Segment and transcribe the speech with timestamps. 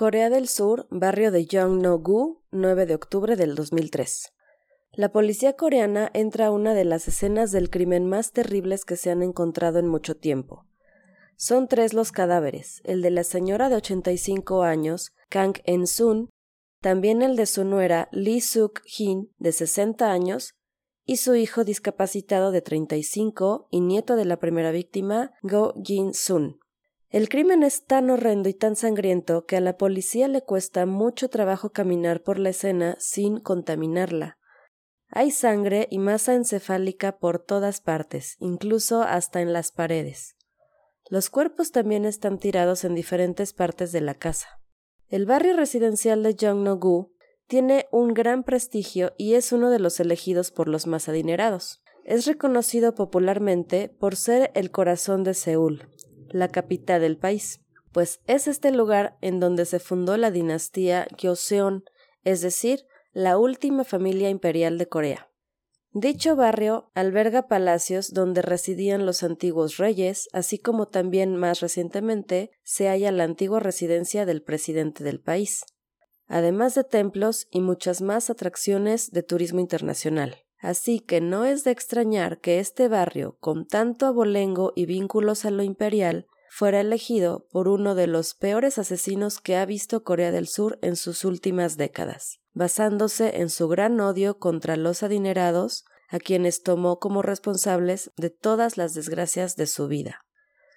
[0.00, 4.32] Corea del Sur, barrio de Yongno-gu, 9 de octubre del 2003.
[4.92, 9.10] La policía coreana entra a una de las escenas del crimen más terribles que se
[9.10, 10.64] han encontrado en mucho tiempo.
[11.36, 16.30] Son tres los cadáveres, el de la señora de 85 años, Kang En-sun,
[16.80, 20.54] también el de su nuera Lee Suk-hin, de 60 años,
[21.04, 26.58] y su hijo discapacitado de 35 y nieto de la primera víctima, Go Jin-sun.
[27.10, 31.28] El crimen es tan horrendo y tan sangriento que a la policía le cuesta mucho
[31.28, 34.38] trabajo caminar por la escena sin contaminarla.
[35.08, 40.36] Hay sangre y masa encefálica por todas partes, incluso hasta en las paredes.
[41.08, 44.60] Los cuerpos también están tirados en diferentes partes de la casa.
[45.08, 47.12] El barrio residencial de Jongno-gu
[47.48, 51.82] tiene un gran prestigio y es uno de los elegidos por los más adinerados.
[52.04, 55.88] Es reconocido popularmente por ser el corazón de Seúl,
[56.32, 57.60] la capital del país,
[57.92, 61.84] pues es este lugar en donde se fundó la dinastía Joseon,
[62.24, 65.30] es decir, la última familia imperial de Corea.
[65.92, 72.86] Dicho barrio alberga palacios donde residían los antiguos reyes, así como también más recientemente se
[72.86, 75.64] halla la antigua residencia del presidente del país,
[76.28, 80.36] además de templos y muchas más atracciones de turismo internacional.
[80.60, 85.50] Así que no es de extrañar que este barrio, con tanto abolengo y vínculos a
[85.50, 90.48] lo imperial, fuera elegido por uno de los peores asesinos que ha visto Corea del
[90.48, 96.62] Sur en sus últimas décadas, basándose en su gran odio contra los adinerados, a quienes
[96.62, 100.24] tomó como responsables de todas las desgracias de su vida.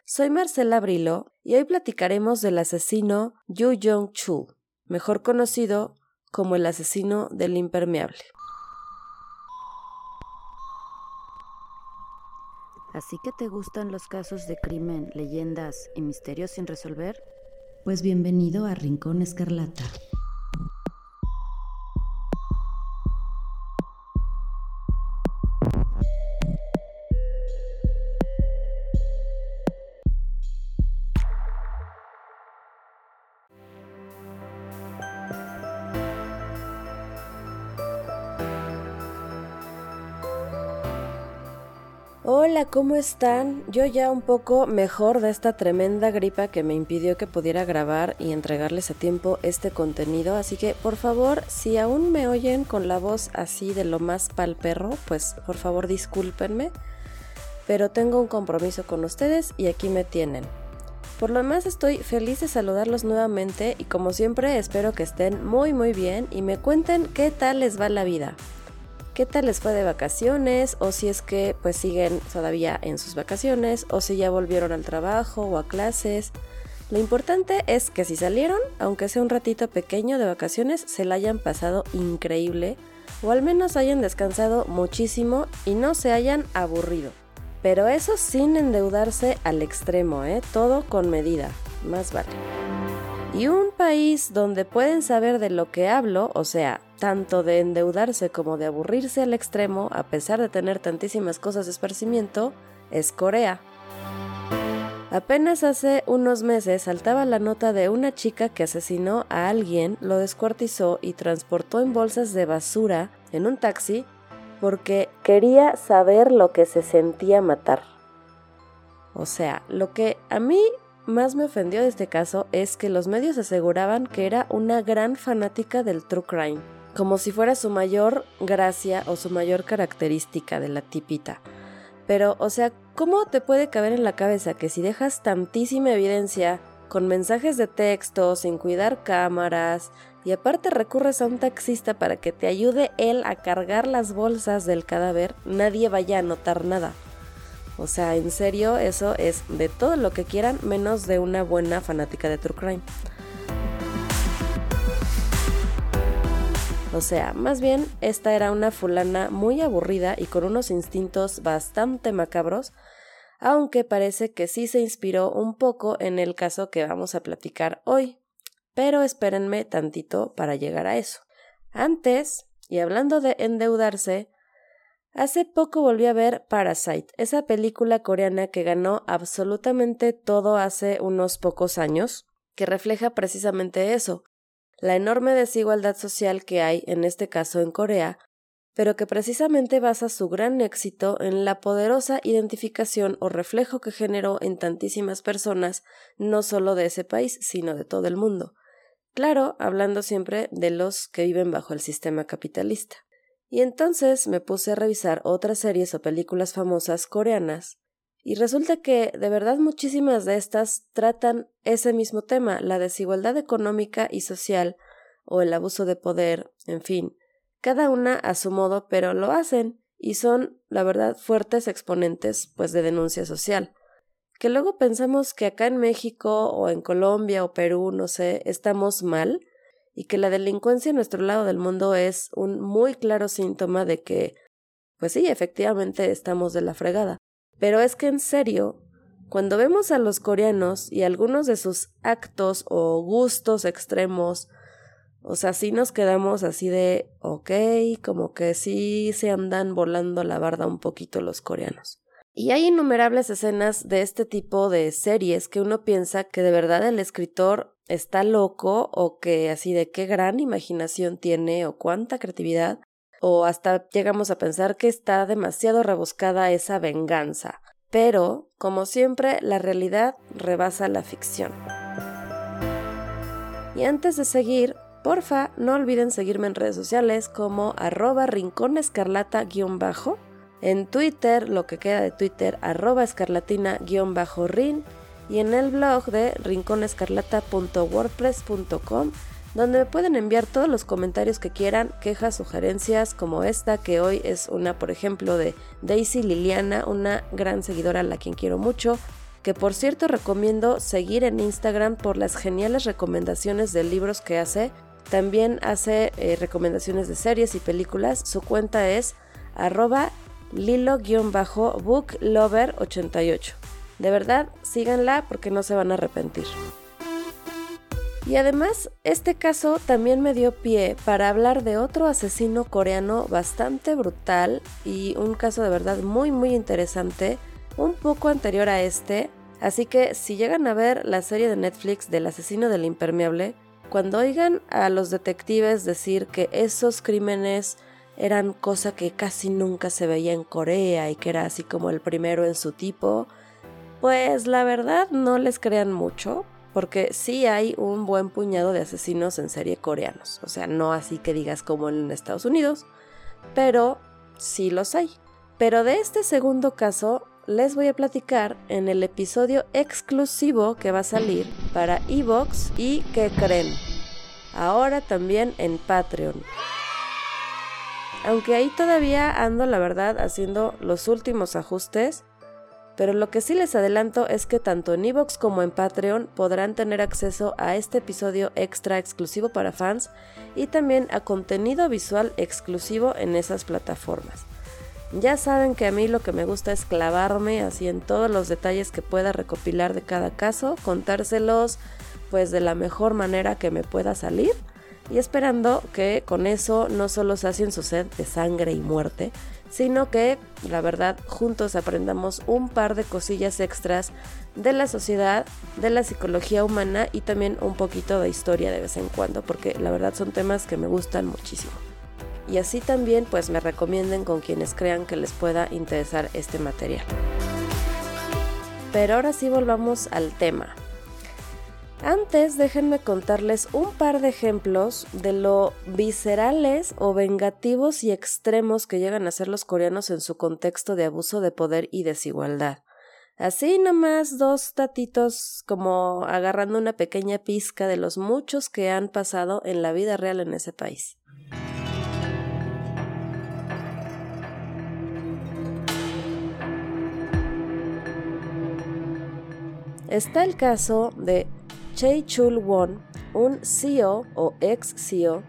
[0.06, 5.98] Soy Marcela Brilo y hoy platicaremos del asesino Yu Jong-chul, mejor conocido
[6.32, 8.20] como el asesino del impermeable.
[12.94, 17.24] ¿Así que te gustan los casos de crimen, leyendas y misterios sin resolver?
[17.84, 19.84] Pues bienvenido a Rincón Escarlata.
[42.74, 43.64] ¿Cómo están?
[43.68, 48.16] Yo ya un poco mejor de esta tremenda gripa que me impidió que pudiera grabar
[48.18, 52.88] y entregarles a tiempo este contenido, así que por favor, si aún me oyen con
[52.88, 56.72] la voz así de lo más pal perro, pues por favor discúlpenme,
[57.68, 60.44] pero tengo un compromiso con ustedes y aquí me tienen.
[61.20, 65.74] Por lo demás estoy feliz de saludarlos nuevamente y como siempre espero que estén muy
[65.74, 68.36] muy bien y me cuenten qué tal les va la vida
[69.14, 73.16] qué tal les fue de vacaciones o si es que pues siguen todavía en sus
[73.16, 76.32] vacaciones o si ya volvieron al trabajo o a clases.
[76.90, 81.16] Lo importante es que si salieron, aunque sea un ratito pequeño de vacaciones, se la
[81.16, 82.78] hayan pasado increíble
[83.22, 87.12] o al menos hayan descansado muchísimo y no se hayan aburrido.
[87.62, 90.42] Pero eso sin endeudarse al extremo, ¿eh?
[90.52, 91.50] Todo con medida,
[91.86, 92.30] más vale.
[93.34, 98.30] Y un país donde pueden saber de lo que hablo, o sea, tanto de endeudarse
[98.30, 102.54] como de aburrirse al extremo, a pesar de tener tantísimas cosas de esparcimiento,
[102.92, 103.60] es Corea.
[105.12, 110.18] Apenas hace unos meses saltaba la nota de una chica que asesinó a alguien, lo
[110.18, 114.06] descuartizó y transportó en bolsas de basura en un taxi
[114.62, 117.82] porque quería saber lo que se sentía matar.
[119.14, 120.62] O sea, lo que a mí
[121.06, 125.18] más me ofendió de este caso es que los medios aseguraban que era una gran
[125.18, 126.62] fanática del true crime
[126.96, 131.42] como si fuera su mayor gracia o su mayor característica de la tipita.
[132.08, 136.60] Pero, o sea, ¿cómo te puede caber en la cabeza que si dejas tantísima evidencia
[136.90, 139.92] con mensajes de texto, sin cuidar cámaras,
[140.26, 144.66] y aparte recurres a un taxista para que te ayude él a cargar las bolsas
[144.66, 146.94] del cadáver, nadie vaya a notar nada?
[147.78, 151.82] O sea, en serio, eso es de todo lo que quieran menos de una buena
[151.82, 152.82] fanática de True Crime.
[156.94, 162.12] O sea, más bien esta era una fulana muy aburrida y con unos instintos bastante
[162.12, 162.72] macabros,
[163.40, 167.82] aunque parece que sí se inspiró un poco en el caso que vamos a platicar
[167.84, 168.20] hoy.
[168.76, 171.22] Pero espérenme tantito para llegar a eso.
[171.72, 174.30] Antes, y hablando de endeudarse,
[175.14, 181.40] hace poco volví a ver Parasite, esa película coreana que ganó absolutamente todo hace unos
[181.40, 184.26] pocos años, que refleja precisamente eso,
[184.84, 188.20] la enorme desigualdad social que hay, en este caso en Corea,
[188.76, 194.40] pero que precisamente basa su gran éxito en la poderosa identificación o reflejo que generó
[194.42, 195.84] en tantísimas personas,
[196.18, 198.56] no solo de ese país, sino de todo el mundo.
[199.14, 202.98] Claro, hablando siempre de los que viven bajo el sistema capitalista.
[203.48, 207.78] Y entonces me puse a revisar otras series o películas famosas coreanas
[208.24, 214.08] y resulta que de verdad muchísimas de estas tratan ese mismo tema, la desigualdad económica
[214.10, 214.78] y social
[215.26, 217.18] o el abuso de poder, en fin,
[217.60, 222.72] cada una a su modo, pero lo hacen y son, la verdad, fuertes exponentes pues
[222.72, 223.74] de denuncia social.
[224.40, 229.04] Que luego pensamos que acá en México o en Colombia o Perú, no sé, estamos
[229.04, 229.40] mal
[229.94, 234.02] y que la delincuencia en nuestro lado del mundo es un muy claro síntoma de
[234.02, 234.36] que,
[234.98, 237.18] pues sí, efectivamente estamos de la fregada.
[237.60, 238.82] Pero es que en serio,
[239.30, 244.50] cuando vemos a los coreanos y algunos de sus actos o gustos extremos,
[245.24, 247.52] o sea, sí nos quedamos así de, ok,
[248.04, 252.02] como que sí se andan volando la barda un poquito los coreanos.
[252.34, 256.86] Y hay innumerables escenas de este tipo de series que uno piensa que de verdad
[256.88, 262.80] el escritor está loco o que así de qué gran imaginación tiene o cuánta creatividad
[263.26, 267.62] o hasta llegamos a pensar que está demasiado rebuscada esa venganza.
[267.90, 271.54] Pero, como siempre, la realidad rebasa la ficción.
[273.78, 274.76] Y antes de seguir,
[275.06, 280.18] porfa, no olviden seguirme en redes sociales como arroba rinconescarlata-bajo,
[280.60, 284.84] en Twitter, lo que queda de Twitter, arroba escarlatina-rin,
[285.30, 289.12] y en el blog de rinconescarlata.wordpress.com
[289.54, 294.20] donde me pueden enviar todos los comentarios que quieran, quejas, sugerencias, como esta, que hoy
[294.24, 298.98] es una, por ejemplo, de Daisy Liliana, una gran seguidora a la quien quiero mucho,
[299.44, 304.72] que por cierto recomiendo seguir en Instagram por las geniales recomendaciones de libros que hace.
[305.10, 308.24] También hace eh, recomendaciones de series y películas.
[308.26, 309.14] Su cuenta es
[309.54, 310.10] arroba
[310.54, 313.54] lilo-booklover88.
[314.00, 316.46] De verdad, síganla porque no se van a arrepentir.
[318.26, 323.96] Y además, este caso también me dio pie para hablar de otro asesino coreano bastante
[323.96, 327.38] brutal y un caso de verdad muy muy interesante,
[327.76, 329.30] un poco anterior a este,
[329.60, 333.56] así que si llegan a ver la serie de Netflix del asesino del impermeable,
[333.90, 337.78] cuando oigan a los detectives decir que esos crímenes
[338.16, 342.00] eran cosa que casi nunca se veía en Corea y que era así como el
[342.00, 343.28] primero en su tipo,
[344.00, 349.38] pues la verdad no les crean mucho, porque sí hay un buen puñado de asesinos
[349.40, 352.86] en serie coreanos, o sea, no así que digas como en Estados Unidos,
[353.54, 354.00] pero
[354.38, 355.10] sí los hay.
[355.58, 361.00] Pero de este segundo caso les voy a platicar en el episodio exclusivo que va
[361.00, 363.68] a salir para Evox y que creen,
[364.56, 366.42] ahora también en Patreon.
[368.26, 372.24] Aunque ahí todavía ando, la verdad, haciendo los últimos ajustes,
[372.96, 376.76] pero lo que sí les adelanto es que tanto en Evox como en Patreon podrán
[376.76, 380.10] tener acceso a este episodio extra exclusivo para fans
[380.56, 384.46] y también a contenido visual exclusivo en esas plataformas.
[385.20, 388.48] Ya saben que a mí lo que me gusta es clavarme así en todos los
[388.48, 391.78] detalles que pueda recopilar de cada caso, contárselos
[392.32, 394.52] pues de la mejor manera que me pueda salir
[395.10, 399.32] y esperando que con eso no solo se hacen su sed de sangre y muerte,
[399.70, 400.38] sino que,
[400.70, 404.12] la verdad, juntos aprendamos un par de cosillas extras
[404.56, 405.46] de la sociedad,
[405.78, 409.76] de la psicología humana y también un poquito de historia de vez en cuando, porque
[409.80, 411.72] la verdad son temas que me gustan muchísimo.
[412.48, 417.06] Y así también pues me recomienden con quienes crean que les pueda interesar este material.
[418.92, 420.76] Pero ahora sí volvamos al tema.
[422.06, 429.00] Antes déjenme contarles un par de ejemplos de lo viscerales o vengativos y extremos que
[429.00, 432.80] llegan a ser los coreanos en su contexto de abuso de poder y desigualdad.
[433.38, 439.62] Así nomás dos tatitos como agarrando una pequeña pizca de los muchos que han pasado
[439.64, 441.18] en la vida real en ese país.
[450.10, 451.48] Está el caso de
[451.96, 453.04] Choi Chul Won,
[453.36, 455.44] un CEO o ex CEO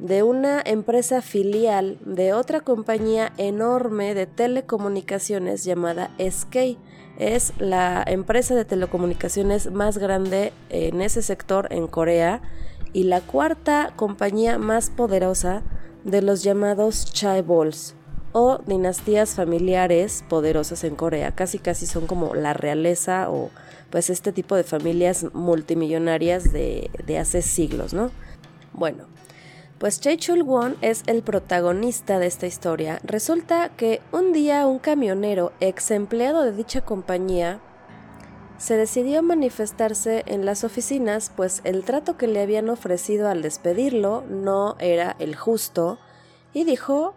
[0.00, 6.78] de una empresa filial de otra compañía enorme de telecomunicaciones llamada SK.
[7.16, 12.42] Es la empresa de telecomunicaciones más grande en ese sector en Corea
[12.92, 15.62] y la cuarta compañía más poderosa
[16.02, 17.94] de los llamados chaebols
[18.32, 21.36] o dinastías familiares poderosas en Corea.
[21.36, 23.50] Casi casi son como la realeza o
[23.94, 28.10] pues este tipo de familias multimillonarias de, hace siglos, ¿no?
[28.72, 29.04] Bueno,
[29.78, 32.98] pues Chul Won es el protagonista de esta historia.
[33.04, 37.60] Resulta que un día un camionero ex empleado de dicha compañía
[38.58, 44.24] se decidió manifestarse en las oficinas, pues el trato que le habían ofrecido al despedirlo
[44.28, 46.00] no era el justo,
[46.52, 47.14] y dijo,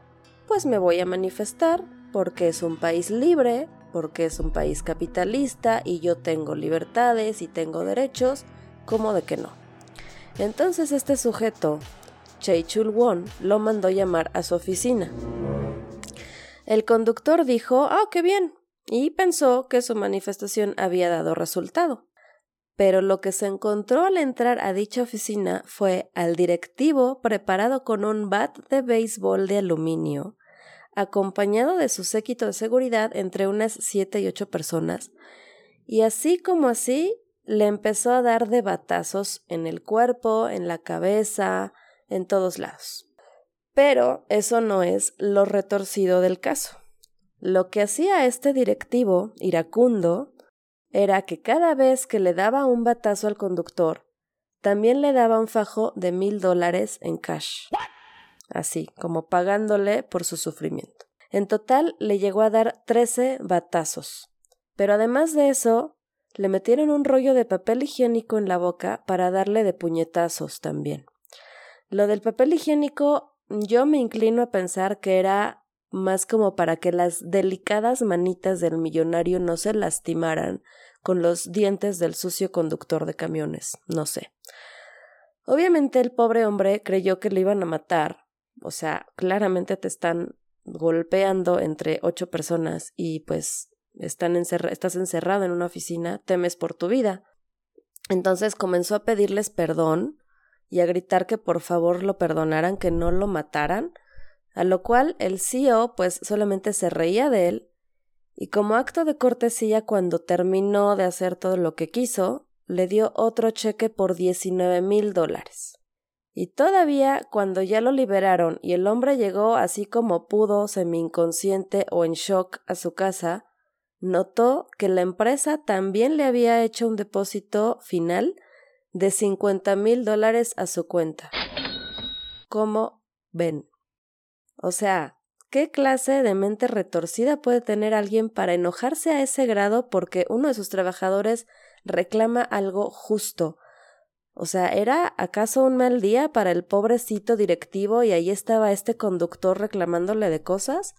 [0.48, 5.82] pues me voy a manifestar porque es un país libre, porque es un país capitalista
[5.84, 8.46] y yo tengo libertades y tengo derechos,
[8.86, 9.52] ¿cómo de que no?
[10.40, 11.80] Entonces este sujeto,
[12.40, 15.12] Chei Chul Won, lo mandó llamar a su oficina.
[16.66, 18.54] El conductor dijo, ah, qué bien,
[18.86, 22.08] y pensó que su manifestación había dado resultado.
[22.76, 28.06] Pero lo que se encontró al entrar a dicha oficina fue al directivo preparado con
[28.06, 30.37] un bat de béisbol de aluminio,
[30.98, 35.12] acompañado de su séquito de seguridad entre unas siete y ocho personas,
[35.86, 40.80] y así como así le empezó a dar de batazos en el cuerpo, en la
[40.80, 41.72] cabeza,
[42.10, 43.06] en todos lados.
[43.74, 46.78] Pero eso no es lo retorcido del caso.
[47.40, 50.34] Lo que hacía este directivo, iracundo,
[50.90, 54.04] era que cada vez que le daba un batazo al conductor,
[54.62, 57.68] también le daba un fajo de mil dólares en cash.
[58.50, 61.06] Así, como pagándole por su sufrimiento.
[61.30, 64.30] En total le llegó a dar trece batazos.
[64.76, 65.98] Pero además de eso,
[66.36, 71.06] le metieron un rollo de papel higiénico en la boca para darle de puñetazos también.
[71.90, 76.92] Lo del papel higiénico yo me inclino a pensar que era más como para que
[76.92, 80.62] las delicadas manitas del millonario no se lastimaran
[81.02, 84.34] con los dientes del sucio conductor de camiones, no sé.
[85.46, 88.27] Obviamente el pobre hombre creyó que le iban a matar,
[88.62, 95.52] o sea, claramente te están golpeando entre ocho personas y pues están estás encerrado en
[95.52, 97.24] una oficina, temes por tu vida.
[98.10, 100.18] Entonces comenzó a pedirles perdón
[100.70, 103.94] y a gritar que por favor lo perdonaran, que no lo mataran,
[104.54, 107.70] a lo cual el CEO pues solamente se reía de él
[108.40, 113.12] y como acto de cortesía cuando terminó de hacer todo lo que quiso, le dio
[113.16, 115.77] otro cheque por diecinueve mil dólares.
[116.40, 121.88] Y todavía cuando ya lo liberaron y el hombre llegó así como pudo, semi inconsciente
[121.90, 123.48] o en shock a su casa,
[124.00, 128.36] notó que la empresa también le había hecho un depósito final
[128.92, 131.32] de cincuenta mil dólares a su cuenta.
[132.50, 133.68] ¿Cómo ven?
[134.58, 135.18] O sea,
[135.50, 140.50] ¿qué clase de mente retorcida puede tener alguien para enojarse a ese grado porque uno
[140.50, 141.48] de sus trabajadores
[141.84, 143.58] reclama algo justo?
[144.40, 148.96] O sea, ¿era acaso un mal día para el pobrecito directivo y ahí estaba este
[148.96, 150.94] conductor reclamándole de cosas?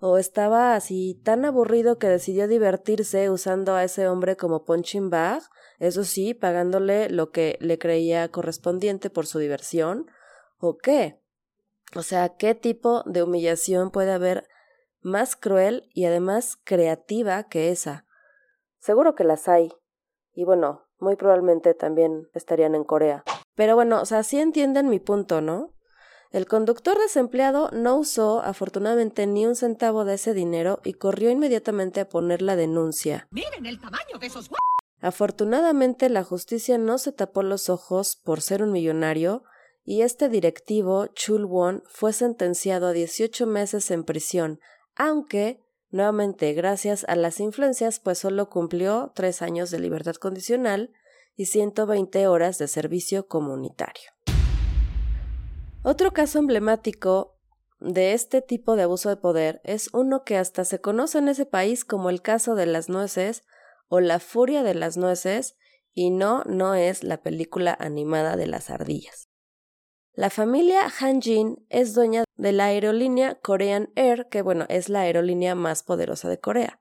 [0.00, 5.44] ¿O estaba así tan aburrido que decidió divertirse usando a ese hombre como punching bag?
[5.78, 10.10] Eso sí, pagándole lo que le creía correspondiente por su diversión.
[10.58, 11.20] ¿O qué?
[11.94, 14.48] O sea, ¿qué tipo de humillación puede haber
[15.02, 18.06] más cruel y además creativa que esa?
[18.80, 19.72] Seguro que las hay.
[20.34, 23.24] Y bueno, muy probablemente también estarían en Corea.
[23.54, 25.74] Pero bueno, o sea, sí entienden mi punto, ¿no?
[26.30, 32.00] El conductor desempleado no usó afortunadamente ni un centavo de ese dinero y corrió inmediatamente
[32.00, 33.28] a poner la denuncia.
[33.30, 34.48] Miren el tamaño de esos
[35.02, 39.42] Afortunadamente la justicia no se tapó los ojos por ser un millonario
[39.84, 44.60] y este directivo, Chul Won, fue sentenciado a 18 meses en prisión,
[44.94, 45.60] aunque,
[45.92, 50.92] nuevamente gracias a las influencias, pues solo cumplió tres años de libertad condicional
[51.36, 54.10] y 120 horas de servicio comunitario.
[55.84, 57.38] Otro caso emblemático
[57.80, 61.46] de este tipo de abuso de poder es uno que hasta se conoce en ese
[61.46, 63.44] país como el caso de las nueces
[63.88, 65.56] o la furia de las nueces,
[65.92, 69.28] y no, no es la película animada de las ardillas.
[70.14, 75.54] La familia Hanjin es dueña de la aerolínea Korean Air, que bueno, es la aerolínea
[75.54, 76.80] más poderosa de Corea.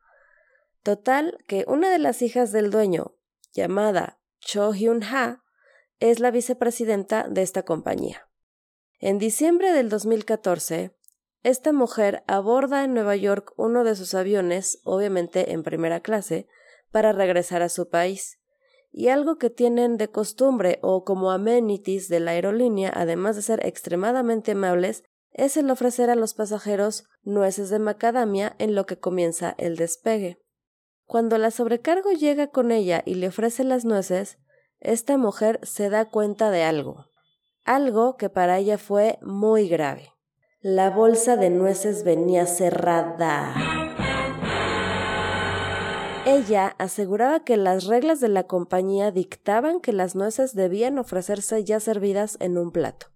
[0.83, 3.15] Total, que una de las hijas del dueño,
[3.53, 5.45] llamada Cho Hyun-ha,
[6.01, 8.27] es la vicepresidenta de esta compañía.
[8.99, 10.93] En diciembre del 2014,
[11.43, 16.47] esta mujer aborda en Nueva York uno de sus aviones, obviamente en primera clase,
[16.91, 18.40] para regresar a su país
[18.91, 23.65] y algo que tienen de costumbre o como amenities de la aerolínea, además de ser
[23.65, 29.55] extremadamente amables, es el ofrecer a los pasajeros nueces de macadamia en lo que comienza
[29.57, 30.41] el despegue.
[31.05, 34.37] Cuando la sobrecargo llega con ella y le ofrece las nueces,
[34.79, 37.05] esta mujer se da cuenta de algo,
[37.65, 40.09] algo que para ella fue muy grave.
[40.59, 43.80] La bolsa de nueces venía cerrada.
[46.23, 51.79] Ella aseguraba que las reglas de la compañía dictaban que las nueces debían ofrecerse ya
[51.79, 53.07] servidas en un plato.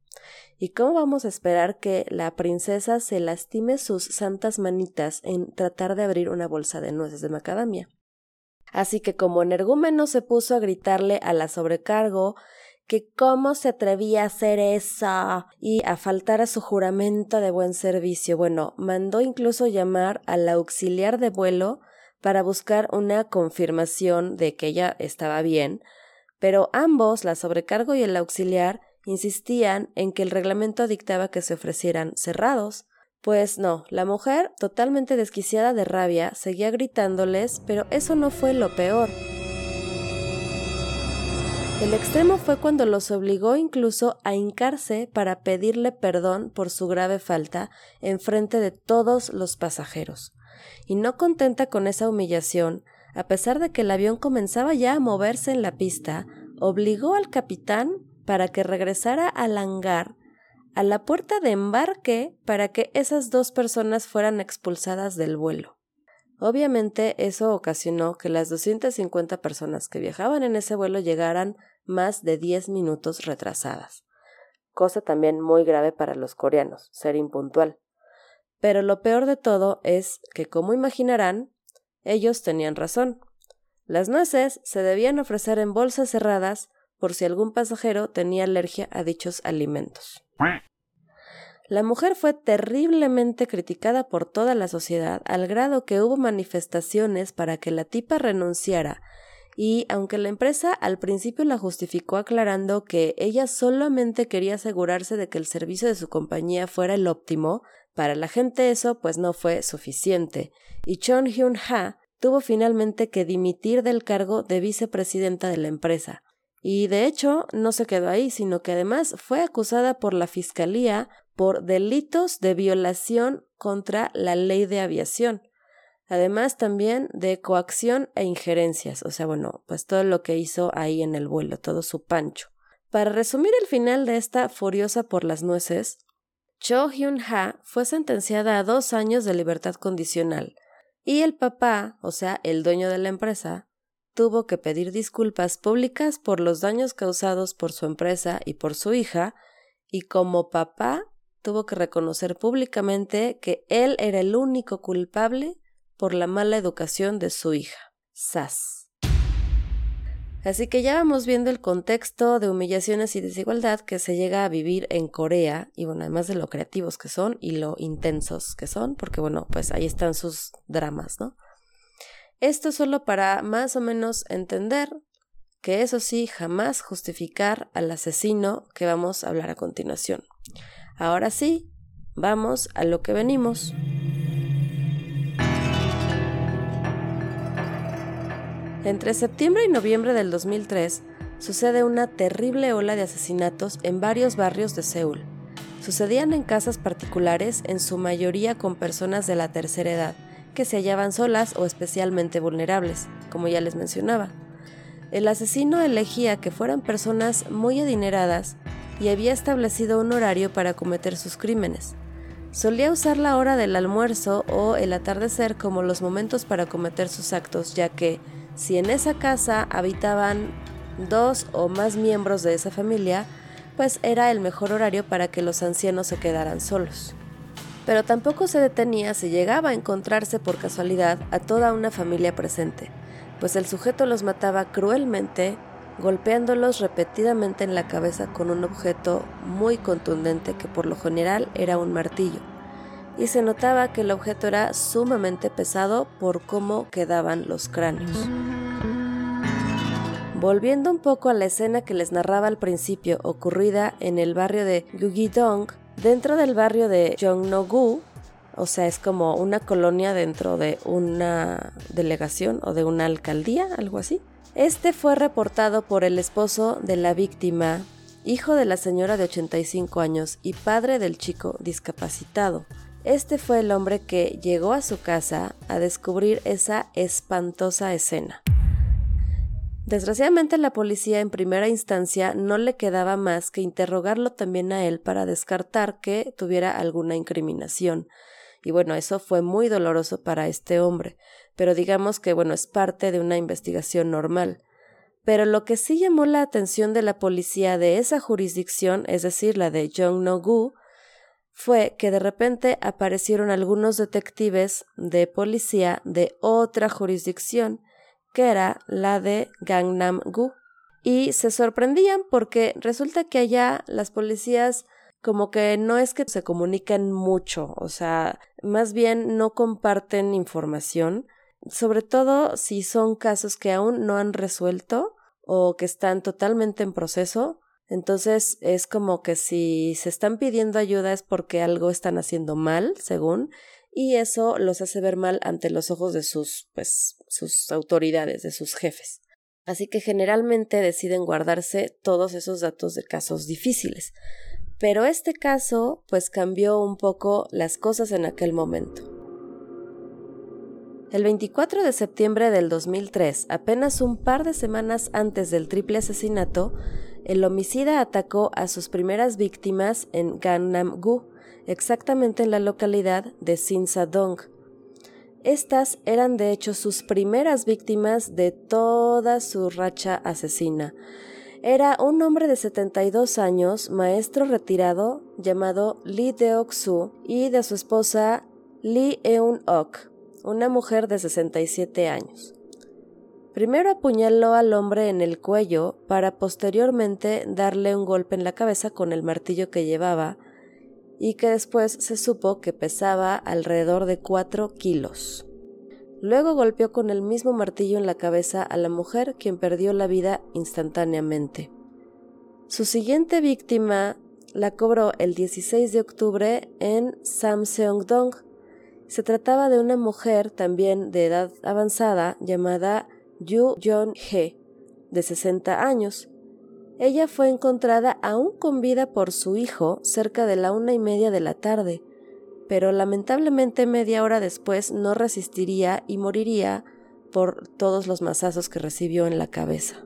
[0.57, 5.95] ¿Y cómo vamos a esperar que la princesa se lastime sus santas manitas en tratar
[5.95, 7.89] de abrir una bolsa de nueces de macadamia?
[8.71, 12.35] Así que como energúmeno se puso a gritarle a la sobrecargo
[12.88, 17.75] que cómo se atrevía a hacer eso y a faltar a su juramento de buen
[17.75, 18.35] servicio.
[18.35, 21.81] Bueno, mandó incluso llamar al auxiliar de vuelo
[22.25, 25.84] para buscar una confirmación de que ella estaba bien,
[26.39, 31.53] pero ambos, la sobrecargo y el auxiliar, insistían en que el reglamento dictaba que se
[31.53, 32.86] ofrecieran cerrados.
[33.22, 38.75] Pues no, la mujer, totalmente desquiciada de rabia, seguía gritándoles, pero eso no fue lo
[38.75, 39.12] peor.
[41.84, 47.20] El extremo fue cuando los obligó incluso a hincarse para pedirle perdón por su grave
[47.20, 47.70] falta
[48.01, 50.34] en frente de todos los pasajeros.
[50.85, 52.83] Y no contenta con esa humillación,
[53.13, 56.27] a pesar de que el avión comenzaba ya a moverse en la pista,
[56.59, 57.91] obligó al capitán
[58.25, 60.15] para que regresara al hangar
[60.75, 65.77] a la puerta de embarque para que esas dos personas fueran expulsadas del vuelo.
[66.39, 72.38] Obviamente eso ocasionó que las 250 personas que viajaban en ese vuelo llegaran más de
[72.38, 74.03] 10 minutos retrasadas.
[74.74, 77.79] Cosa también muy grave para los coreanos, ser impuntual.
[78.59, 81.51] Pero lo peor de todo es que, como imaginarán,
[82.03, 83.19] ellos tenían razón.
[83.85, 89.03] Las nueces se debían ofrecer en bolsas cerradas por si algún pasajero tenía alergia a
[89.03, 90.24] dichos alimentos.
[91.67, 97.57] La mujer fue terriblemente criticada por toda la sociedad al grado que hubo manifestaciones para
[97.57, 99.01] que la tipa renunciara
[99.55, 105.29] y aunque la empresa al principio la justificó aclarando que ella solamente quería asegurarse de
[105.29, 107.63] que el servicio de su compañía fuera el óptimo,
[107.95, 110.51] para la gente eso pues no fue suficiente
[110.85, 116.23] y Chon Hyun Ha tuvo finalmente que dimitir del cargo de vicepresidenta de la empresa.
[116.61, 121.09] Y de hecho no se quedó ahí, sino que además fue acusada por la Fiscalía
[121.35, 125.41] por delitos de violación contra la ley de aviación.
[126.07, 131.01] Además también de coacción e injerencias, o sea, bueno, pues todo lo que hizo ahí
[131.01, 132.49] en el vuelo, todo su pancho.
[132.89, 135.97] Para resumir el final de esta furiosa por las nueces,
[136.67, 140.55] Cho Hyun Ha fue sentenciada a dos años de libertad condicional,
[141.03, 143.70] y el papá, o sea, el dueño de la empresa,
[144.16, 148.96] tuvo que pedir disculpas públicas por los daños causados por su empresa y por su
[148.96, 149.35] hija,
[149.92, 151.03] y como papá
[151.44, 155.61] tuvo que reconocer públicamente que él era el único culpable
[155.98, 157.94] por la mala educación de su hija.
[158.11, 158.84] Sas.
[160.46, 164.50] Así que ya vamos viendo el contexto de humillaciones y desigualdad que se llega a
[164.50, 168.68] vivir en Corea, y bueno, además de lo creativos que son y lo intensos que
[168.68, 171.36] son, porque bueno, pues ahí están sus dramas, ¿no?
[172.42, 174.90] Esto solo para más o menos entender
[175.62, 180.24] que eso sí, jamás justificar al asesino que vamos a hablar a continuación.
[180.96, 181.72] Ahora sí,
[182.14, 183.74] vamos a lo que venimos.
[188.85, 191.01] Entre septiembre y noviembre del 2003
[191.39, 195.24] sucede una terrible ola de asesinatos en varios barrios de Seúl.
[195.81, 200.15] Sucedían en casas particulares, en su mayoría con personas de la tercera edad,
[200.53, 204.29] que se hallaban solas o especialmente vulnerables, como ya les mencionaba.
[205.09, 208.55] El asesino elegía que fueran personas muy adineradas
[209.00, 211.95] y había establecido un horario para cometer sus crímenes.
[212.51, 217.33] Solía usar la hora del almuerzo o el atardecer como los momentos para cometer sus
[217.33, 218.19] actos, ya que,
[218.55, 220.51] si en esa casa habitaban
[221.09, 223.25] dos o más miembros de esa familia,
[223.75, 227.13] pues era el mejor horario para que los ancianos se quedaran solos.
[227.85, 232.89] Pero tampoco se detenía si llegaba a encontrarse por casualidad a toda una familia presente,
[233.39, 235.57] pues el sujeto los mataba cruelmente,
[236.00, 241.77] golpeándolos repetidamente en la cabeza con un objeto muy contundente que por lo general era
[241.77, 242.54] un martillo
[243.17, 248.27] y se notaba que el objeto era sumamente pesado por cómo quedaban los cráneos.
[250.39, 254.65] Volviendo un poco a la escena que les narraba al principio, ocurrida en el barrio
[254.65, 255.67] de Gugidong,
[256.01, 258.01] dentro del barrio de Jongno-gu,
[258.57, 263.97] o sea, es como una colonia dentro de una delegación o de una alcaldía, algo
[263.97, 264.21] así.
[264.55, 267.81] Este fue reportado por el esposo de la víctima,
[268.23, 272.65] hijo de la señora de 85 años y padre del chico discapacitado.
[273.05, 278.41] Este fue el hombre que llegó a su casa a descubrir esa espantosa escena.
[279.85, 285.00] Desgraciadamente la policía en primera instancia no le quedaba más que interrogarlo también a él
[285.00, 288.07] para descartar que tuviera alguna incriminación.
[288.63, 291.15] Y bueno, eso fue muy doloroso para este hombre,
[291.55, 294.63] pero digamos que bueno, es parte de una investigación normal.
[295.24, 299.59] Pero lo que sí llamó la atención de la policía de esa jurisdicción, es decir,
[299.59, 300.74] la de Jongno-gu,
[301.55, 307.79] fue que de repente aparecieron algunos detectives de policía de otra jurisdicción
[308.33, 310.51] que era la de Gangnam-gu.
[311.01, 314.85] Y se sorprendían porque resulta que allá las policías
[315.22, 321.25] como que no es que se comunican mucho, o sea, más bien no comparten información,
[321.68, 326.94] sobre todo si son casos que aún no han resuelto o que están totalmente en
[326.94, 327.59] proceso.
[327.87, 332.93] Entonces es como que si se están pidiendo ayuda es porque algo están haciendo mal,
[332.98, 333.51] según,
[333.91, 338.51] y eso los hace ver mal ante los ojos de sus, pues, sus autoridades, de
[338.51, 339.21] sus jefes.
[339.65, 344.13] Así que generalmente deciden guardarse todos esos datos de casos difíciles.
[344.77, 349.01] Pero este caso pues cambió un poco las cosas en aquel momento.
[351.11, 356.74] El 24 de septiembre del 2003, apenas un par de semanas antes del triple asesinato,
[357.25, 361.24] el homicida atacó a sus primeras víctimas en Gangnam-gu,
[361.68, 364.38] exactamente en la localidad de Sinsadong.
[365.44, 370.96] Estas eran de hecho sus primeras víctimas de toda su racha asesina.
[371.61, 378.44] Era un hombre de 72 años, maestro retirado, llamado Lee Deok-soo, y de su esposa
[378.81, 379.98] Lee Eun-ok,
[380.44, 382.54] una mujer de 67 años.
[383.55, 388.89] Primero apuñaló al hombre en el cuello para posteriormente darle un golpe en la cabeza
[388.89, 390.37] con el martillo que llevaba
[391.20, 395.46] y que después se supo que pesaba alrededor de 4 kilos.
[396.20, 400.07] Luego golpeó con el mismo martillo en la cabeza a la mujer, quien perdió la
[400.07, 401.72] vida instantáneamente.
[402.68, 404.18] Su siguiente víctima
[404.53, 408.35] la cobró el 16 de octubre en Samseongdong.
[409.07, 413.07] Se trataba de una mujer también de edad avanzada llamada
[413.39, 414.57] Yu Yeon-hee,
[415.11, 416.29] de 60 años.
[417.00, 421.31] Ella fue encontrada aún con vida por su hijo cerca de la una y media
[421.31, 422.01] de la tarde
[422.67, 426.83] pero lamentablemente media hora después no resistiría y moriría
[427.31, 430.03] por todos los mazazos que recibió en la cabeza.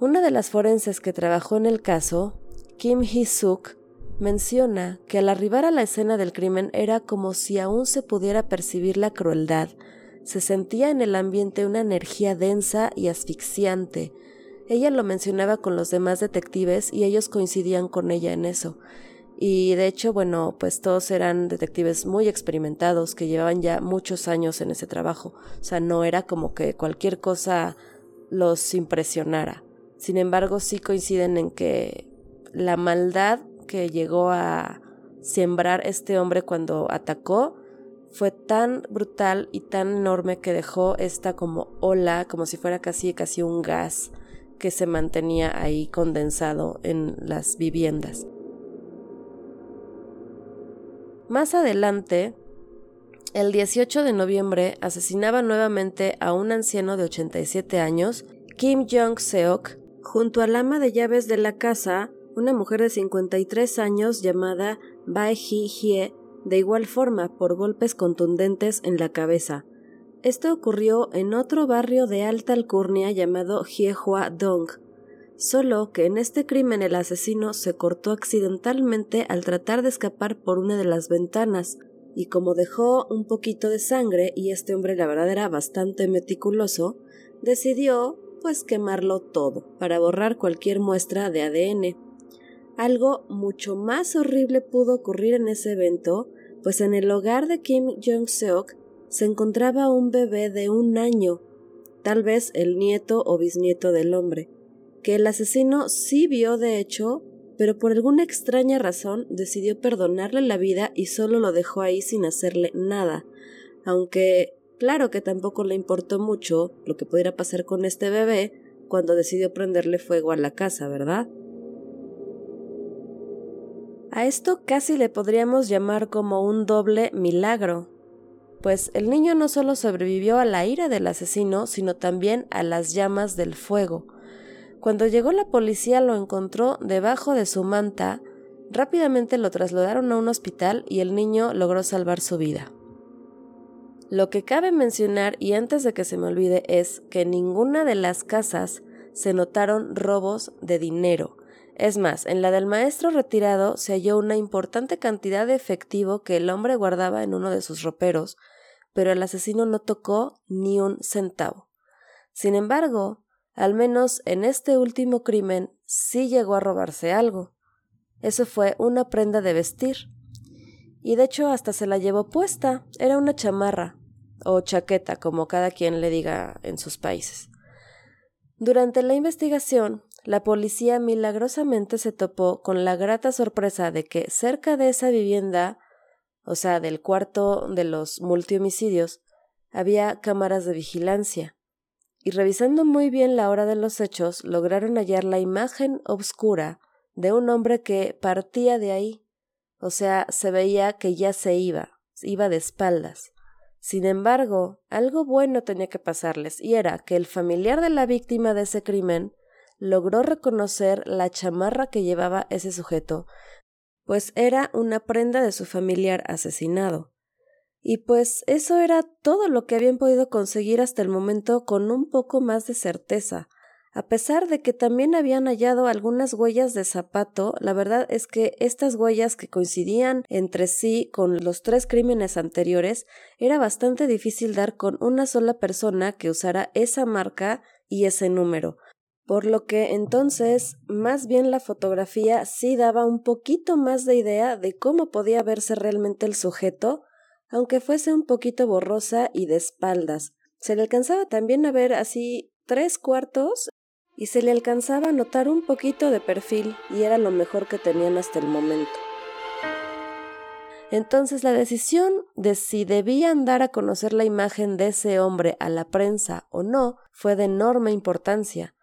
[0.00, 2.34] Una de las forenses que trabajó en el caso,
[2.76, 3.76] Kim Hee-suk,
[4.18, 8.48] menciona que al arribar a la escena del crimen era como si aún se pudiera
[8.48, 9.68] percibir la crueldad.
[10.24, 14.12] Se sentía en el ambiente una energía densa y asfixiante.
[14.68, 18.78] Ella lo mencionaba con los demás detectives y ellos coincidían con ella en eso.
[19.36, 24.60] Y de hecho, bueno, pues todos eran detectives muy experimentados que llevaban ya muchos años
[24.60, 25.34] en ese trabajo.
[25.60, 27.76] O sea, no era como que cualquier cosa
[28.30, 29.64] los impresionara.
[29.96, 32.08] Sin embargo, sí coinciden en que
[32.52, 34.80] la maldad que llegó a
[35.22, 37.56] sembrar este hombre cuando atacó
[38.12, 43.14] fue tan brutal y tan enorme que dejó esta como ola, como si fuera casi
[43.14, 44.10] casi un gas
[44.58, 48.26] que se mantenía ahí condensado en las viviendas.
[51.28, 52.34] Más adelante,
[53.32, 60.42] el 18 de noviembre, asesinaba nuevamente a un anciano de 87 años, Kim Jong-seok, junto
[60.42, 66.12] al ama de llaves de la casa, una mujer de 53 años llamada Bae Hee,
[66.44, 69.64] de igual forma por golpes contundentes en la cabeza.
[70.22, 74.70] Esto ocurrió en otro barrio de alta alcurnia llamado Hiehua Dong,
[75.36, 80.58] solo que en este crimen el asesino se cortó accidentalmente al tratar de escapar por
[80.58, 81.78] una de las ventanas,
[82.14, 86.98] y como dejó un poquito de sangre y este hombre la verdad era bastante meticuloso,
[87.40, 92.11] decidió pues quemarlo todo para borrar cualquier muestra de ADN.
[92.76, 96.28] Algo mucho más horrible pudo ocurrir en ese evento,
[96.62, 98.74] pues en el hogar de Kim Jong-seok
[99.08, 101.40] se encontraba un bebé de un año,
[102.02, 104.48] tal vez el nieto o bisnieto del hombre
[105.02, 107.22] que el asesino sí vio de hecho,
[107.58, 112.24] pero por alguna extraña razón decidió perdonarle la vida y solo lo dejó ahí sin
[112.24, 113.26] hacerle nada,
[113.84, 118.52] aunque claro que tampoco le importó mucho lo que pudiera pasar con este bebé
[118.88, 121.28] cuando decidió prenderle fuego a la casa, ¿verdad?
[124.12, 127.88] A esto casi le podríamos llamar como un doble milagro,
[128.60, 132.92] pues el niño no solo sobrevivió a la ira del asesino, sino también a las
[132.94, 134.06] llamas del fuego,
[134.82, 138.20] cuando llegó la policía lo encontró debajo de su manta,
[138.68, 142.72] rápidamente lo trasladaron a un hospital y el niño logró salvar su vida.
[144.10, 147.84] Lo que cabe mencionar, y antes de que se me olvide, es que en ninguna
[147.84, 151.36] de las casas se notaron robos de dinero.
[151.74, 156.36] Es más, en la del maestro retirado se halló una importante cantidad de efectivo que
[156.36, 158.36] el hombre guardaba en uno de sus roperos,
[158.92, 161.70] pero el asesino no tocó ni un centavo.
[162.32, 167.54] Sin embargo, al menos en este último crimen sí llegó a robarse algo.
[168.20, 169.96] Eso fue una prenda de vestir.
[171.02, 172.86] Y de hecho hasta se la llevó puesta.
[172.98, 173.98] Era una chamarra.
[174.44, 177.48] o chaqueta, como cada quien le diga en sus países.
[178.56, 184.76] Durante la investigación, la policía milagrosamente se topó con la grata sorpresa de que cerca
[184.76, 185.78] de esa vivienda,
[186.44, 189.20] o sea, del cuarto de los multihomicidios,
[189.70, 191.56] había cámaras de vigilancia.
[192.22, 196.78] Y revisando muy bien la hora de los hechos, lograron hallar la imagen obscura
[197.14, 199.26] de un hombre que partía de ahí.
[199.80, 203.32] O sea, se veía que ya se iba, iba de espaldas.
[203.80, 208.54] Sin embargo, algo bueno tenía que pasarles, y era que el familiar de la víctima
[208.54, 209.32] de ese crimen
[209.82, 213.26] logró reconocer la chamarra que llevaba ese sujeto,
[214.04, 217.12] pues era una prenda de su familiar asesinado.
[217.80, 222.08] Y pues eso era todo lo que habían podido conseguir hasta el momento con un
[222.08, 223.48] poco más de certeza.
[223.92, 228.54] A pesar de que también habían hallado algunas huellas de zapato, la verdad es que
[228.60, 234.76] estas huellas que coincidían entre sí con los tres crímenes anteriores era bastante difícil dar
[234.76, 238.78] con una sola persona que usara esa marca y ese número,
[239.26, 244.56] por lo que entonces más bien la fotografía sí daba un poquito más de idea
[244.56, 247.02] de cómo podía verse realmente el sujeto,
[247.48, 250.34] aunque fuese un poquito borrosa y de espaldas.
[250.58, 253.68] Se le alcanzaba también a ver así tres cuartos
[254.16, 257.78] y se le alcanzaba a notar un poquito de perfil y era lo mejor que
[257.78, 258.90] tenían hasta el momento.
[260.90, 265.70] Entonces la decisión de si debían dar a conocer la imagen de ese hombre a
[265.70, 268.74] la prensa o no fue de enorme importancia.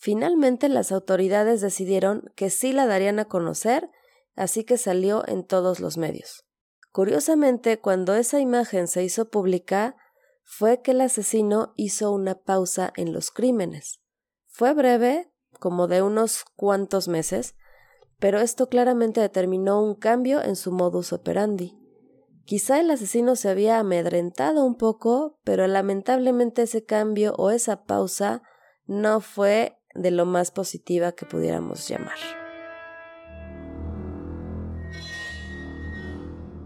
[0.00, 3.90] Finalmente las autoridades decidieron que sí la darían a conocer,
[4.36, 6.44] así que salió en todos los medios.
[6.92, 9.96] Curiosamente, cuando esa imagen se hizo pública,
[10.44, 14.00] fue que el asesino hizo una pausa en los crímenes.
[14.46, 17.56] Fue breve, como de unos cuantos meses,
[18.20, 21.76] pero esto claramente determinó un cambio en su modus operandi.
[22.44, 28.42] Quizá el asesino se había amedrentado un poco, pero lamentablemente ese cambio o esa pausa
[28.86, 32.16] no fue de lo más positiva que pudiéramos llamar.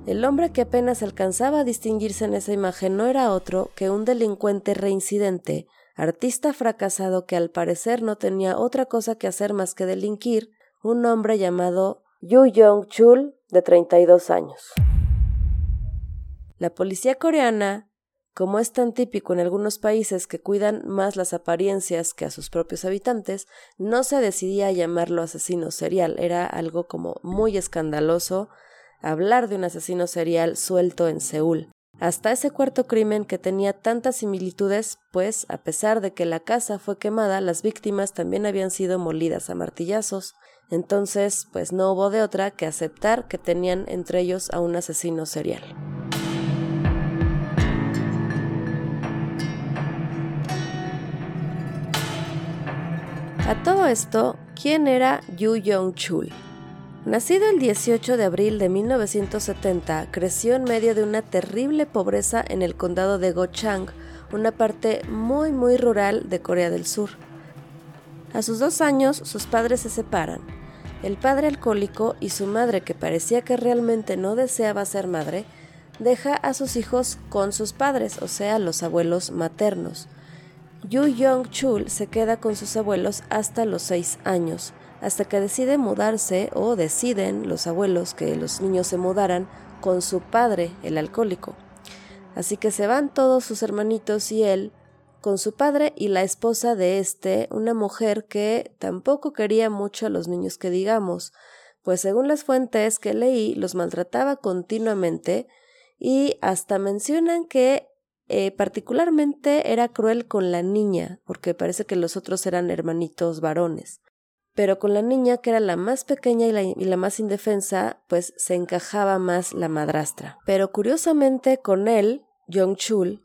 [0.07, 4.05] El hombre que apenas alcanzaba a distinguirse en esa imagen no era otro que un
[4.05, 9.87] delincuente reincidente artista fracasado que al parecer no tenía otra cosa que hacer más que
[9.87, 10.51] delinquir,
[10.83, 14.73] un hombre llamado Yu Yong Chul, de 32 años.
[16.59, 17.91] La policía coreana,
[18.35, 22.49] como es tan típico en algunos países que cuidan más las apariencias que a sus
[22.49, 23.47] propios habitantes,
[23.79, 26.17] no se decidía a llamarlo asesino serial.
[26.19, 28.49] Era algo como muy escandaloso
[29.03, 31.71] hablar de un asesino serial suelto en Seúl.
[32.01, 36.79] Hasta ese cuarto crimen que tenía tantas similitudes, pues, a pesar de que la casa
[36.79, 40.35] fue quemada, las víctimas también habían sido molidas a martillazos.
[40.71, 45.27] Entonces, pues no hubo de otra que aceptar que tenían entre ellos a un asesino
[45.27, 45.63] serial.
[53.49, 56.31] A todo esto, ¿quién era Yu Yong-chul?
[57.05, 62.63] Nacido el 18 de abril de 1970, creció en medio de una terrible pobreza en
[62.63, 63.89] el condado de Gochang,
[64.33, 67.11] una parte muy muy rural de Corea del Sur.
[68.33, 70.41] A sus dos años, sus padres se separan.
[71.03, 75.47] El padre alcohólico y su madre, que parecía que realmente no deseaba ser madre,
[75.99, 80.07] deja a sus hijos con sus padres, o sea, los abuelos maternos.
[80.89, 85.79] Yu Yong Chul se queda con sus abuelos hasta los seis años hasta que decide
[85.79, 89.49] mudarse o deciden los abuelos que los niños se mudaran
[89.81, 91.57] con su padre, el alcohólico.
[92.37, 94.73] Así que se van todos sus hermanitos y él
[95.21, 100.09] con su padre y la esposa de este, una mujer que tampoco quería mucho a
[100.09, 101.33] los niños que digamos,
[101.83, 105.49] pues según las fuentes que leí los maltrataba continuamente
[105.99, 107.89] y hasta mencionan que
[108.29, 114.01] eh, particularmente era cruel con la niña, porque parece que los otros eran hermanitos varones
[114.55, 118.55] pero con la niña, que era la más pequeña y la, más indefensa, pues se
[118.55, 120.39] encajaba más la madrastra.
[120.45, 123.23] Pero curiosamente con él, Jong Chul,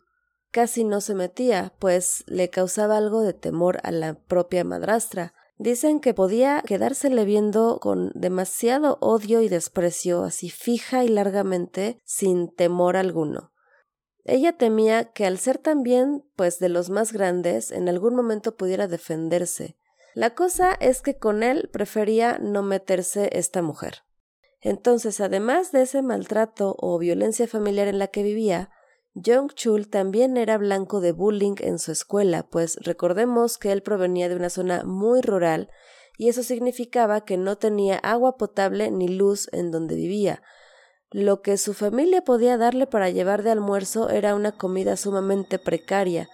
[0.52, 5.34] casi no se metía, pues le causaba algo de temor a la propia madrastra.
[5.58, 12.54] Dicen que podía quedársele viendo con demasiado odio y desprecio, así fija y largamente, sin
[12.54, 13.52] temor alguno.
[14.28, 18.88] Ella temía que al ser también, pues de los más grandes, en algún momento pudiera
[18.88, 19.78] defenderse,
[20.14, 24.04] la cosa es que con él prefería no meterse esta mujer.
[24.60, 28.70] Entonces, además de ese maltrato o violencia familiar en la que vivía,
[29.14, 34.28] Jung Chul también era blanco de bullying en su escuela, pues recordemos que él provenía
[34.28, 35.70] de una zona muy rural
[36.18, 40.42] y eso significaba que no tenía agua potable ni luz en donde vivía.
[41.12, 46.28] Lo que su familia podía darle para llevar de almuerzo era una comida sumamente precaria.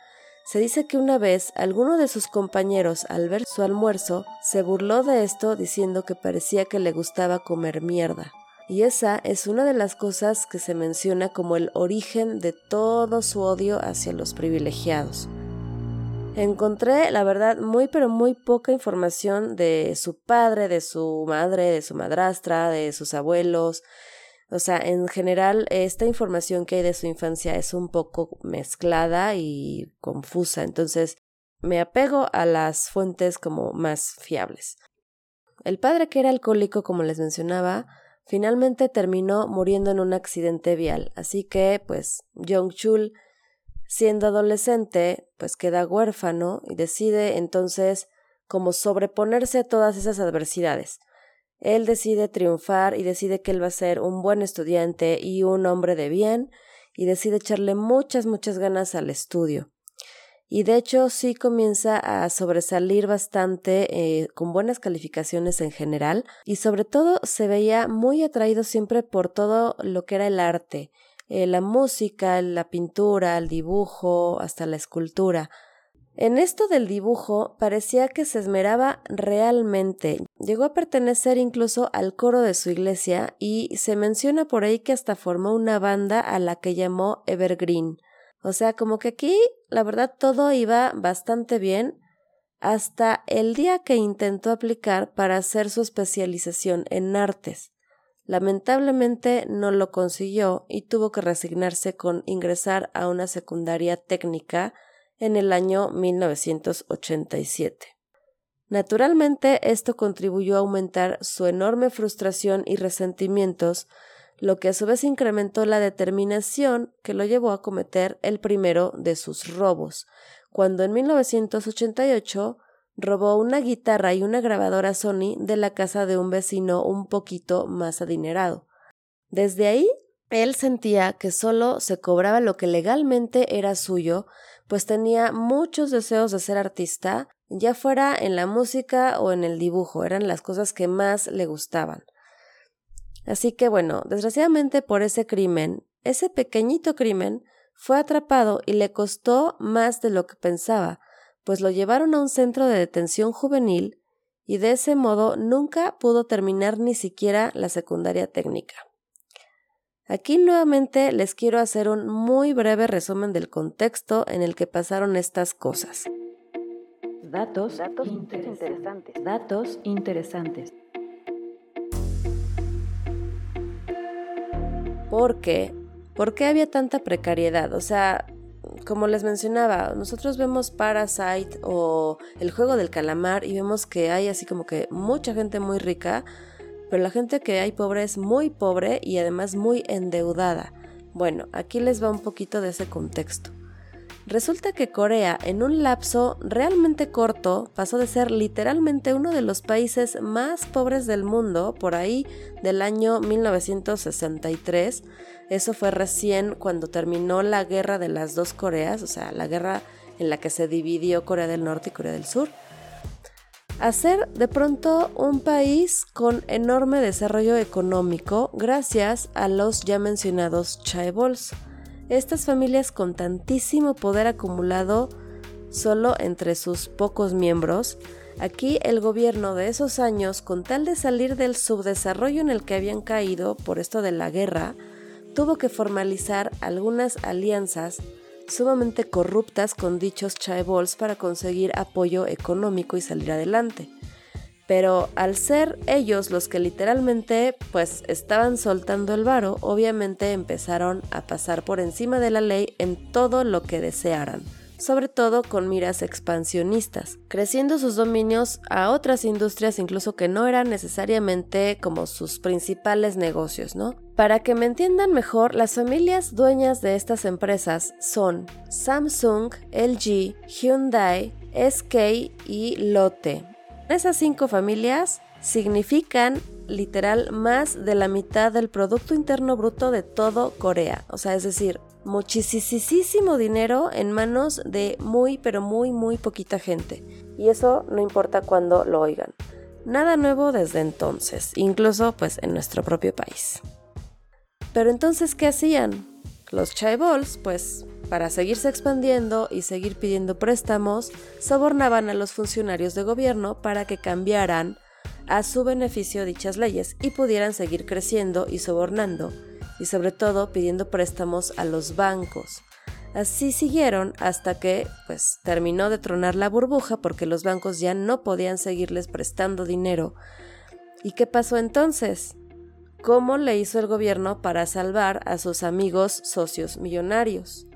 [0.46, 5.04] Se dice que una vez alguno de sus compañeros, al ver su almuerzo, se burló
[5.04, 8.32] de esto diciendo que parecía que le gustaba comer mierda.
[8.68, 13.22] Y esa es una de las cosas que se menciona como el origen de todo
[13.22, 15.30] su odio hacia los privilegiados.
[16.36, 21.84] Encontré, la verdad, muy pero muy poca información de su padre, de su madre, de
[21.84, 23.84] su madrastra, de sus abuelos,
[24.54, 29.34] o sea, en general, esta información que hay de su infancia es un poco mezclada
[29.36, 30.62] y confusa.
[30.62, 31.18] Entonces,
[31.62, 34.78] me apego a las fuentes como más fiables.
[35.64, 37.88] El padre, que era alcohólico, como les mencionaba,
[38.28, 41.12] finalmente terminó muriendo en un accidente vial.
[41.16, 43.14] Así que, pues, Jong Chul,
[43.88, 48.08] siendo adolescente, pues queda huérfano y decide entonces
[48.48, 51.00] como sobreponerse a todas esas adversidades.
[51.64, 55.66] Él decide triunfar y decide que él va a ser un buen estudiante y un
[55.66, 56.52] hombre de bien
[56.94, 59.72] y decide echarle muchas, muchas ganas al estudio.
[60.50, 66.58] Y de hecho sí comienza a sobresalir bastante eh, con buenas calificaciones en general y
[66.58, 70.92] sobre todo se veía muy atraído siempre por todo lo que era el arte,
[71.30, 75.50] eh, la música, la pintura, el dibujo, hasta la escultura.
[76.16, 80.24] En esto del dibujo parecía que se esmeraba realmente.
[80.40, 84.94] Llegó a pertenecer incluso al coro de su iglesia y se menciona por ahí que
[84.94, 87.98] hasta formó una banda a la que llamó Evergreen.
[88.44, 89.36] O sea, como que aquí
[89.70, 92.00] la verdad todo iba bastante bien
[92.60, 97.72] hasta el día que intentó aplicar para hacer su especialización en artes.
[98.26, 104.74] Lamentablemente no lo consiguió y tuvo que resignarse con ingresar a una secundaria técnica
[105.20, 107.88] en el año 1987.
[108.70, 113.88] Naturalmente, esto contribuyó a aumentar su enorme frustración y resentimientos,
[114.40, 118.92] lo que a su vez incrementó la determinación que lo llevó a cometer el primero
[118.98, 120.08] de sus robos,
[120.52, 122.58] cuando en 1988
[122.96, 127.68] robó una guitarra y una grabadora Sony de la casa de un vecino un poquito
[127.68, 128.68] más adinerado.
[129.30, 129.90] Desde ahí,
[130.30, 134.26] él sentía que solo se cobraba lo que legalmente era suyo
[134.68, 139.60] pues tenía muchos deseos de ser artista, ya fuera en la música o en el
[139.60, 142.04] dibujo, eran las cosas que más le gustaban.
[143.26, 147.44] Así que bueno, desgraciadamente por ese crimen, ese pequeñito crimen,
[147.76, 151.00] fue atrapado y le costó más de lo que pensaba,
[151.44, 154.00] pues lo llevaron a un centro de detención juvenil
[154.46, 158.76] y de ese modo nunca pudo terminar ni siquiera la secundaria técnica.
[160.08, 165.16] Aquí nuevamente les quiero hacer un muy breve resumen del contexto en el que pasaron
[165.16, 166.04] estas cosas.
[167.24, 169.16] Datos, interesantes.
[169.24, 170.74] Datos interesantes.
[175.10, 175.74] ¿Por qué?
[176.16, 177.74] ¿Por qué había tanta precariedad?
[177.74, 178.26] O sea,
[178.86, 184.28] como les mencionaba, nosotros vemos Parasite o el juego del calamar y vemos que hay
[184.28, 186.26] así como que mucha gente muy rica,
[186.94, 190.74] pero la gente que hay pobre es muy pobre y además muy endeudada.
[191.16, 193.50] Bueno, aquí les va un poquito de ese contexto.
[194.28, 199.64] Resulta que Corea en un lapso realmente corto pasó de ser literalmente uno de los
[199.64, 202.28] países más pobres del mundo por ahí
[202.62, 205.04] del año 1963.
[205.50, 209.82] Eso fue recién cuando terminó la guerra de las dos Coreas, o sea, la guerra
[210.20, 212.50] en la que se dividió Corea del Norte y Corea del Sur
[213.80, 220.82] a ser de pronto un país con enorme desarrollo económico gracias a los ya mencionados
[220.84, 221.52] chaebols.
[222.10, 225.10] Estas familias con tantísimo poder acumulado
[225.70, 227.98] solo entre sus pocos miembros,
[228.40, 232.76] aquí el gobierno de esos años, con tal de salir del subdesarrollo en el que
[232.76, 234.76] habían caído por esto de la guerra,
[235.34, 237.98] tuvo que formalizar algunas alianzas
[238.48, 243.90] sumamente corruptas con dichos chaebols para conseguir apoyo económico y salir adelante.
[244.68, 251.28] Pero al ser ellos los que literalmente pues estaban soltando el varo, obviamente empezaron a
[251.28, 254.44] pasar por encima de la ley en todo lo que desearan
[254.84, 260.70] sobre todo con miras expansionistas, creciendo sus dominios a otras industrias incluso que no eran
[260.70, 263.96] necesariamente como sus principales negocios, ¿no?
[264.16, 271.34] Para que me entiendan mejor, las familias dueñas de estas empresas son Samsung, LG, Hyundai,
[271.54, 273.44] SK y Lotte.
[273.90, 280.52] Esas cinco familias significan literal más de la mitad del Producto Interno Bruto de todo
[280.52, 281.04] Corea.
[281.10, 287.04] O sea, es decir, muchísimo dinero en manos de muy, pero muy, muy poquita gente.
[287.38, 289.34] Y eso no importa cuándo lo oigan.
[289.86, 293.62] Nada nuevo desde entonces, incluso pues en nuestro propio país.
[294.74, 296.24] Pero entonces, ¿qué hacían?
[296.52, 303.04] Los chaebols, pues, para seguirse expandiendo y seguir pidiendo préstamos, sobornaban a los funcionarios de
[303.04, 304.78] gobierno para que cambiaran
[305.28, 309.32] a su beneficio dichas leyes y pudieran seguir creciendo y sobornando,
[309.80, 312.62] y sobre todo pidiendo préstamos a los bancos.
[313.14, 318.24] Así siguieron hasta que, pues, terminó de tronar la burbuja porque los bancos ya no
[318.24, 320.16] podían seguirles prestando dinero.
[321.04, 322.36] ¿Y qué pasó entonces?
[323.04, 327.68] ¿Cómo le hizo el gobierno para salvar a sus amigos socios millonarios?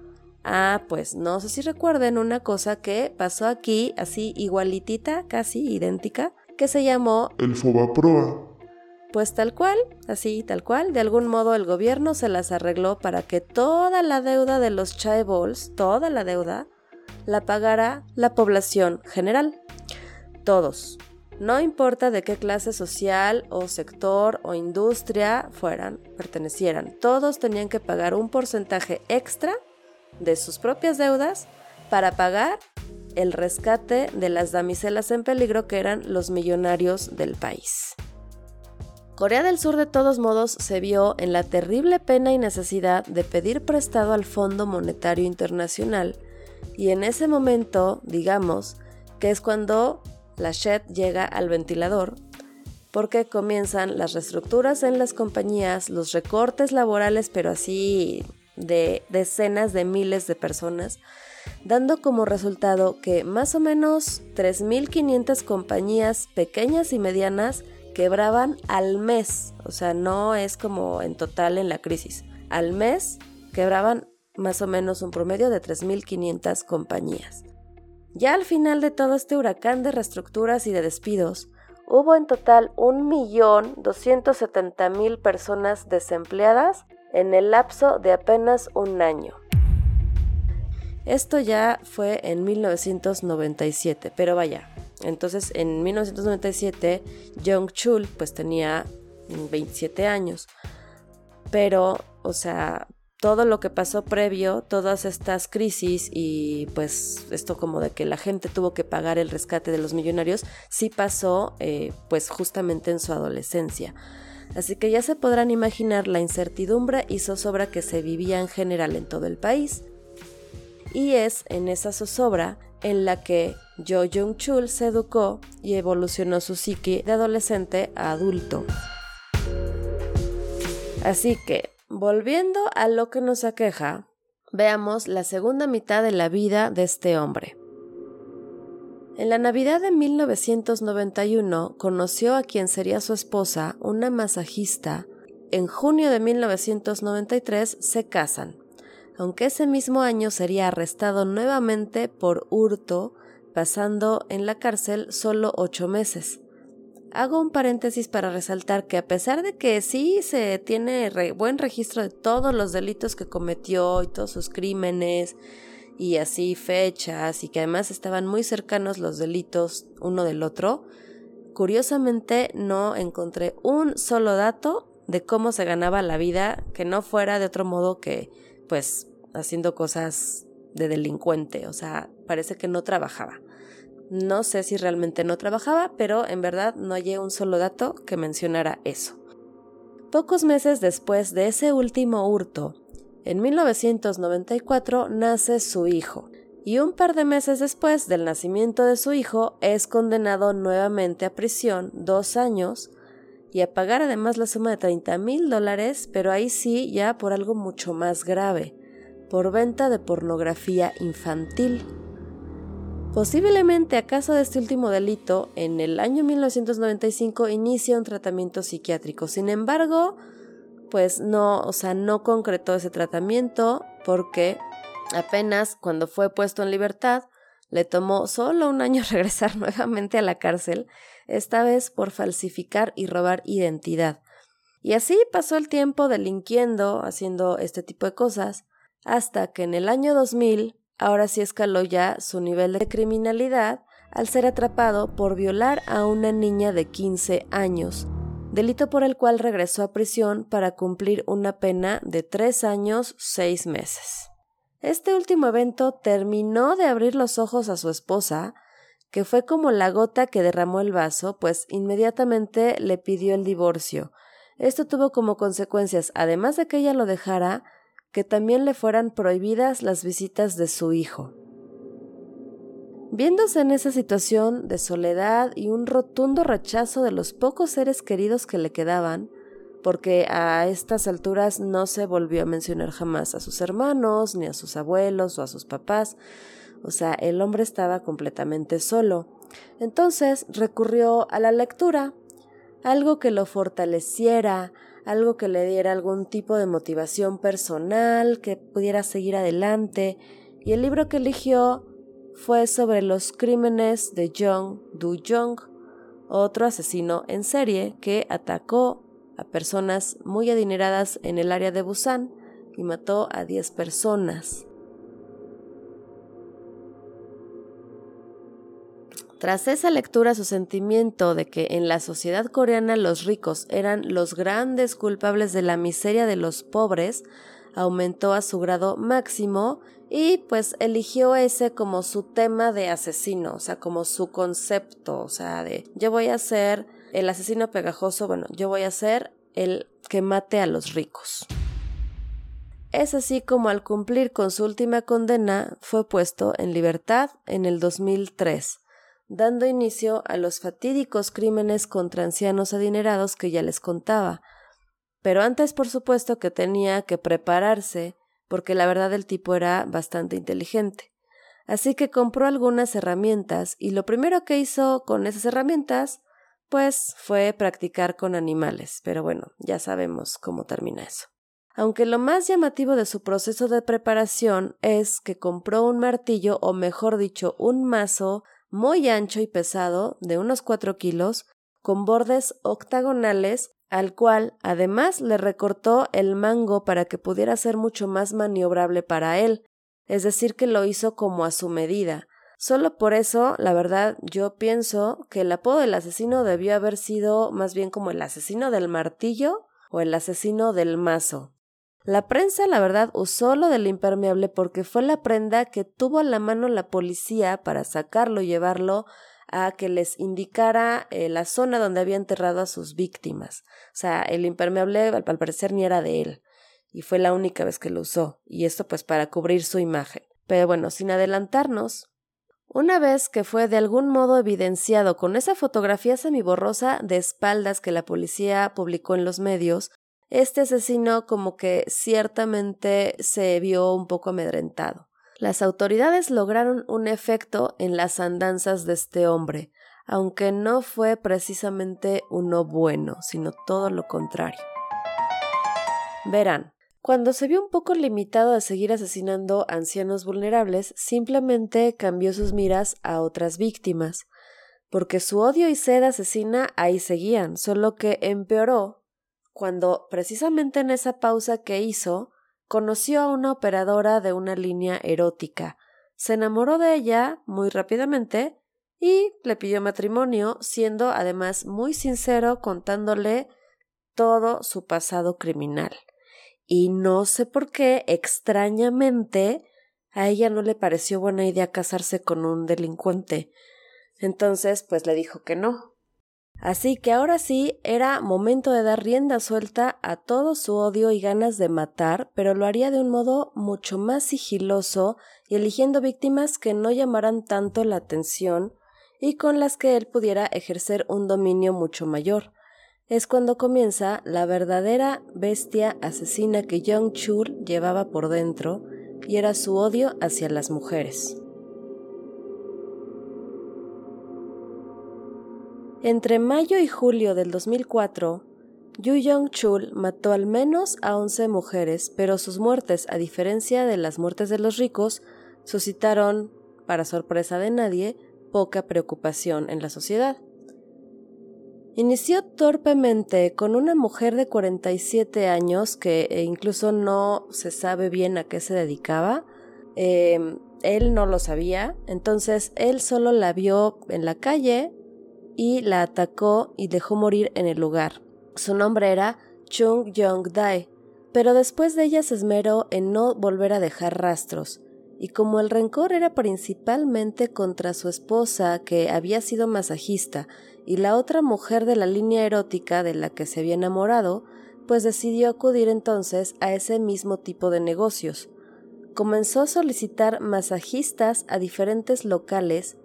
[0.44, 6.32] Ah, pues no sé si recuerden una cosa que pasó aquí, así igualitita, casi idéntica,
[6.58, 8.57] que se llamó el Fobaproa.
[9.18, 13.24] Pues tal cual, así tal cual, de algún modo el gobierno se las arregló para
[13.24, 16.68] que toda la deuda de los chaebols, toda la deuda,
[17.26, 19.60] la pagara la población general.
[20.44, 21.00] Todos.
[21.40, 27.80] No importa de qué clase social o sector o industria fueran, pertenecieran, todos tenían que
[27.80, 29.56] pagar un porcentaje extra
[30.20, 31.48] de sus propias deudas
[31.90, 32.60] para pagar
[33.16, 37.96] el rescate de las damiselas en peligro que eran los millonarios del país.
[39.18, 43.24] Corea del Sur de todos modos se vio en la terrible pena y necesidad de
[43.24, 46.16] pedir prestado al Fondo Monetario Internacional.
[46.78, 48.78] Y en ese momento, digamos,
[49.20, 50.04] que es cuando
[50.36, 52.14] la SHED llega al ventilador,
[52.92, 58.24] porque comienzan las reestructuras en las compañías, los recortes laborales, pero así
[58.56, 61.00] de decenas de miles de personas,
[61.66, 67.64] dando como resultado que más o menos 3.500 compañías pequeñas y medianas
[67.98, 73.18] quebraban al mes, o sea, no es como en total en la crisis, al mes
[73.54, 77.44] quebraban más o menos un promedio de 3.500 compañías.
[78.14, 81.50] Ya al final de todo este huracán de reestructuras y de despidos,
[81.88, 89.34] hubo en total 1.270.000 personas desempleadas en el lapso de apenas un año.
[91.06, 94.70] Esto ya fue en 1997, pero vaya,
[95.04, 97.04] entonces, en 1997,
[97.46, 98.86] Jung Chul pues tenía
[99.30, 100.48] 27 años.
[101.52, 102.88] Pero, o sea,
[103.20, 108.18] todo lo que pasó previo, todas estas crisis y pues esto como de que la
[108.18, 113.00] gente tuvo que pagar el rescate de los millonarios, sí pasó eh, pues justamente en
[113.00, 113.96] su adolescencia.
[114.56, 118.96] Así que ya se podrán imaginar la incertidumbre y zozobra que se vivía en general
[118.96, 119.84] en todo el país.
[120.94, 123.56] Y es en esa zozobra en la que
[123.86, 128.66] Jo Jung Chul se educó y evolucionó su psique de adolescente a adulto.
[131.04, 134.08] Así que, volviendo a lo que nos aqueja,
[134.52, 137.58] veamos la segunda mitad de la vida de este hombre.
[139.18, 145.08] En la Navidad de 1991 conoció a quien sería su esposa, una masajista.
[145.52, 148.58] En junio de 1993 se casan
[149.18, 153.14] aunque ese mismo año sería arrestado nuevamente por hurto,
[153.58, 156.42] pasando en la cárcel solo ocho meses.
[157.12, 162.04] Hago un paréntesis para resaltar que a pesar de que sí se tiene buen registro
[162.04, 165.36] de todos los delitos que cometió y todos sus crímenes
[165.98, 170.86] y así fechas y que además estaban muy cercanos los delitos uno del otro,
[171.56, 177.40] curiosamente no encontré un solo dato de cómo se ganaba la vida que no fuera
[177.40, 178.30] de otro modo que
[178.70, 180.46] pues haciendo cosas
[180.76, 183.42] de delincuente, o sea, parece que no trabajaba.
[184.10, 188.18] No sé si realmente no trabajaba, pero en verdad no hallé un solo dato que
[188.18, 189.16] mencionara eso.
[190.12, 192.76] Pocos meses después de ese último hurto,
[193.26, 196.30] en 1994 nace su hijo,
[196.64, 201.36] y un par de meses después del nacimiento de su hijo es condenado nuevamente a
[201.36, 202.92] prisión dos años
[203.52, 207.34] y a pagar además la suma de 30 mil dólares, pero ahí sí ya por
[207.34, 208.76] algo mucho más grave,
[209.30, 211.86] por venta de pornografía infantil.
[213.18, 219.28] Posiblemente a causa de este último delito, en el año 1995 inicia un tratamiento psiquiátrico.
[219.28, 220.18] Sin embargo,
[220.92, 224.60] pues no, o sea, no concretó ese tratamiento porque
[225.16, 227.24] apenas cuando fue puesto en libertad,
[227.72, 230.86] le tomó solo un año regresar nuevamente a la cárcel
[231.26, 234.22] esta vez por falsificar y robar identidad.
[234.84, 238.66] Y así pasó el tiempo delinquiendo, haciendo este tipo de cosas,
[239.06, 243.82] hasta que en el año 2000 ahora sí escaló ya su nivel de criminalidad
[244.12, 248.08] al ser atrapado por violar a una niña de 15 años,
[248.52, 253.68] delito por el cual regresó a prisión para cumplir una pena de 3 años 6
[253.68, 254.30] meses.
[254.82, 258.54] Este último evento terminó de abrir los ojos a su esposa,
[259.12, 264.12] que fue como la gota que derramó el vaso, pues inmediatamente le pidió el divorcio,
[264.58, 267.64] Esto tuvo como consecuencias, además de que ella lo dejara,
[268.18, 271.34] que también le fueran prohibidas las visitas de su hijo.
[273.12, 278.48] Viéndose en esa situación de soledad y un rotundo rechazo de los pocos seres queridos
[278.48, 279.30] que le quedaban,
[279.84, 284.54] porque a estas alturas no se volvió a mencionar jamás a sus hermanos, ni a
[284.54, 286.18] sus abuelos o a sus papás,
[286.82, 289.28] o sea, el hombre estaba completamente solo.
[289.80, 292.16] Entonces recurrió a la lectura,
[292.84, 294.74] algo que lo fortaleciera,
[295.08, 300.18] algo que le diera algún tipo de motivación personal, que pudiera seguir adelante,
[300.60, 301.86] y el libro que eligió
[302.36, 305.62] fue sobre los crímenes de Jung Du-jong,
[306.28, 309.06] otro asesino en serie que atacó
[309.38, 312.30] a personas muy adineradas en el área de Busan
[312.76, 314.67] y mató a 10 personas.
[319.40, 324.34] Tras esa lectura, su sentimiento de que en la sociedad coreana los ricos eran los
[324.34, 327.24] grandes culpables de la miseria de los pobres
[327.76, 329.80] aumentó a su grado máximo
[330.10, 335.30] y pues eligió ese como su tema de asesino, o sea, como su concepto, o
[335.30, 339.86] sea, de yo voy a ser el asesino pegajoso, bueno, yo voy a ser el
[340.10, 341.46] que mate a los ricos.
[342.92, 347.80] Es así como al cumplir con su última condena fue puesto en libertad en el
[347.80, 348.80] 2003
[349.28, 354.42] dando inicio a los fatídicos crímenes contra ancianos adinerados que ya les contaba.
[355.22, 358.16] Pero antes, por supuesto, que tenía que prepararse,
[358.48, 361.12] porque la verdad el tipo era bastante inteligente.
[361.66, 366.22] Así que compró algunas herramientas y lo primero que hizo con esas herramientas,
[366.70, 369.02] pues fue practicar con animales.
[369.04, 371.28] Pero bueno, ya sabemos cómo termina eso.
[371.76, 376.74] Aunque lo más llamativo de su proceso de preparación es que compró un martillo, o
[376.74, 381.46] mejor dicho, un mazo muy ancho y pesado, de unos cuatro kilos,
[381.82, 388.08] con bordes octagonales, al cual además le recortó el mango para que pudiera ser mucho
[388.08, 389.66] más maniobrable para él,
[390.06, 392.28] es decir, que lo hizo como a su medida.
[392.58, 397.52] Solo por eso, la verdad, yo pienso que el apodo del asesino debió haber sido
[397.52, 401.54] más bien como el asesino del martillo o el asesino del mazo.
[402.08, 406.24] La prensa, la verdad, usó lo del impermeable porque fue la prenda que tuvo a
[406.24, 409.06] la mano la policía para sacarlo y llevarlo
[409.52, 413.66] a que les indicara eh, la zona donde había enterrado a sus víctimas.
[413.88, 416.42] O sea, el impermeable al, al parecer ni era de él.
[416.94, 418.40] Y fue la única vez que lo usó.
[418.46, 420.24] Y esto pues para cubrir su imagen.
[420.48, 422.10] Pero bueno, sin adelantarnos,
[422.70, 427.92] una vez que fue de algún modo evidenciado con esa fotografía semiborrosa de espaldas que
[427.92, 429.92] la policía publicó en los medios,
[430.30, 435.08] este asesino como que ciertamente se vio un poco amedrentado.
[435.40, 439.72] Las autoridades lograron un efecto en las andanzas de este hombre,
[440.06, 444.60] aunque no fue precisamente uno bueno, sino todo lo contrario.
[446.26, 452.52] Verán, cuando se vio un poco limitado a seguir asesinando ancianos vulnerables, simplemente cambió sus
[452.52, 454.26] miras a otras víctimas,
[454.90, 459.04] porque su odio y sed asesina ahí seguían, solo que empeoró
[459.58, 462.32] cuando precisamente en esa pausa que hizo,
[462.68, 465.80] conoció a una operadora de una línea erótica,
[466.16, 468.56] se enamoró de ella muy rápidamente
[469.00, 473.48] y le pidió matrimonio, siendo además muy sincero contándole
[474.14, 475.96] todo su pasado criminal.
[476.68, 479.68] Y no sé por qué, extrañamente,
[480.12, 483.52] a ella no le pareció buena idea casarse con un delincuente.
[484.20, 485.97] Entonces, pues le dijo que no,
[486.60, 491.20] Así que ahora sí era momento de dar rienda suelta a todo su odio y
[491.20, 496.58] ganas de matar, pero lo haría de un modo mucho más sigiloso y eligiendo víctimas
[496.58, 498.74] que no llamaran tanto la atención
[499.20, 502.54] y con las que él pudiera ejercer un dominio mucho mayor.
[503.08, 508.84] Es cuando comienza la verdadera bestia asesina que Young Chul llevaba por dentro
[509.28, 511.38] y era su odio hacia las mujeres.
[516.04, 518.44] Entre mayo y julio del 2004,
[519.00, 524.20] Yu Yong-chul mató al menos a 11 mujeres, pero sus muertes, a diferencia de las
[524.20, 525.24] muertes de los ricos,
[525.64, 526.52] suscitaron,
[526.86, 528.16] para sorpresa de nadie,
[528.52, 530.38] poca preocupación en la sociedad.
[531.96, 538.38] Inició torpemente con una mujer de 47 años que eh, incluso no se sabe bien
[538.38, 539.46] a qué se dedicaba.
[539.96, 544.94] Em, él no lo sabía, entonces él solo la vio en la calle,
[545.58, 548.22] y la atacó y dejó morir en el lugar.
[548.56, 550.88] Su nombre era Chung Yong Dae,
[551.34, 554.82] pero después de ella se esmeró en no volver a dejar rastros,
[555.20, 560.48] y como el rencor era principalmente contra su esposa, que había sido masajista,
[560.86, 564.44] y la otra mujer de la línea erótica de la que se había enamorado,
[564.88, 568.48] pues decidió acudir entonces a ese mismo tipo de negocios.
[569.16, 572.96] Comenzó a solicitar masajistas a diferentes locales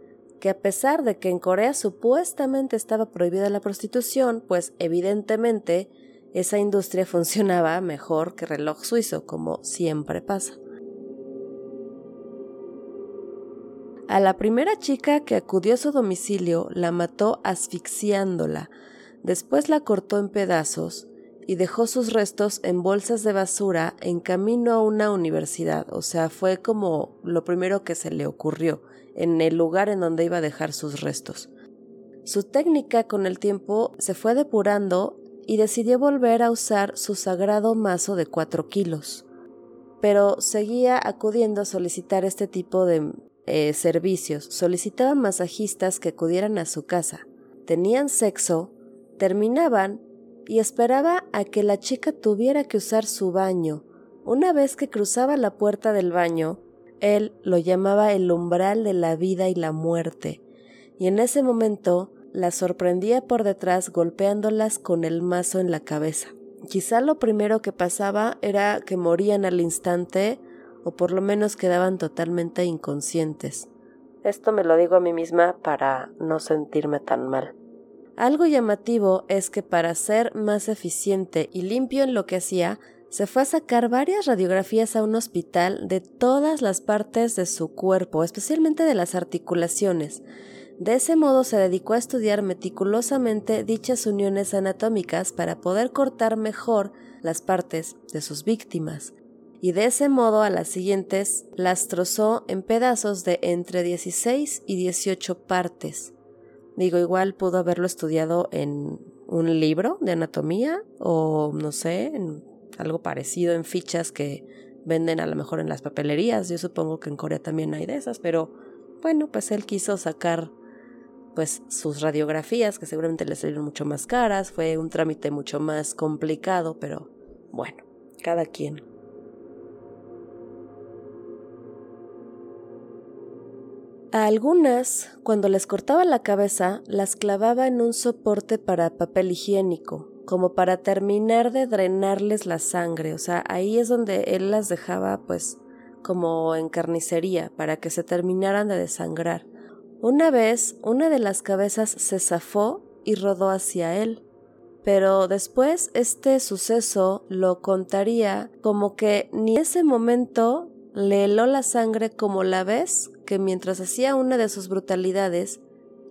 [0.43, 5.89] que a pesar de que en Corea supuestamente estaba prohibida la prostitución, pues evidentemente
[6.35, 10.55] esa industria funcionaba mejor que reloj suizo, como siempre pasa.
[14.09, 18.69] A la primera chica que acudió a su domicilio la mató asfixiándola,
[19.23, 21.07] después la cortó en pedazos
[21.47, 26.31] y dejó sus restos en bolsas de basura en camino a una universidad, o sea,
[26.31, 28.83] fue como lo primero que se le ocurrió,
[29.15, 31.51] en el lugar en donde iba a dejar sus restos.
[32.25, 37.75] Su técnica con el tiempo se fue depurando y decidió volver a usar su sagrado
[37.75, 39.27] mazo de cuatro kilos.
[40.01, 43.13] Pero seguía acudiendo a solicitar este tipo de
[43.47, 44.45] eh, servicios.
[44.45, 47.27] Solicitaba masajistas que acudieran a su casa.
[47.67, 48.73] Tenían sexo,
[49.19, 50.01] terminaban
[50.47, 53.85] y esperaba a que la chica tuviera que usar su baño.
[54.25, 56.61] Una vez que cruzaba la puerta del baño,
[57.03, 60.41] él lo llamaba el umbral de la vida y la muerte,
[60.99, 66.29] y en ese momento la sorprendía por detrás golpeándolas con el mazo en la cabeza.
[66.71, 70.41] Quizá lo primero que pasaba era que morían al instante
[70.85, 73.69] o por lo menos quedaban totalmente inconscientes.
[74.25, 77.55] Esto me lo digo a mí misma para no sentirme tan mal.
[78.17, 82.79] Algo llamativo es que para ser más eficiente y limpio en lo que hacía,
[83.13, 87.69] se fue a sacar varias radiografías a un hospital de todas las partes de su
[87.69, 90.23] cuerpo, especialmente de las articulaciones.
[90.79, 96.95] De ese modo se dedicó a estudiar meticulosamente dichas uniones anatómicas para poder cortar mejor
[97.21, 99.13] las partes de sus víctimas.
[99.61, 104.77] Y de ese modo a las siguientes las trozó en pedazos de entre 16 y
[104.77, 106.15] 18 partes.
[106.79, 112.52] Digo, igual pudo haberlo estudiado en un libro de anatomía o no sé, en
[112.83, 114.47] algo parecido en fichas que
[114.85, 116.49] venden a lo mejor en las papelerías.
[116.49, 118.53] Yo supongo que en Corea también hay de esas, pero
[119.01, 120.51] bueno, pues él quiso sacar
[121.35, 125.95] pues sus radiografías que seguramente le salieron mucho más caras, fue un trámite mucho más
[125.95, 127.09] complicado, pero
[127.53, 127.83] bueno,
[128.23, 128.83] cada quien.
[134.13, 140.12] A algunas, cuando les cortaba la cabeza, las clavaba en un soporte para papel higiénico,
[140.25, 143.15] como para terminar de drenarles la sangre.
[143.15, 145.59] O sea, ahí es donde él las dejaba, pues,
[146.03, 149.47] como en carnicería, para que se terminaran de desangrar.
[150.01, 154.25] Una vez, una de las cabezas se zafó y rodó hacia él.
[154.85, 162.11] Pero después este suceso lo contaría como que ni ese momento le heló la sangre
[162.11, 165.61] como la vez que mientras hacía una de sus brutalidades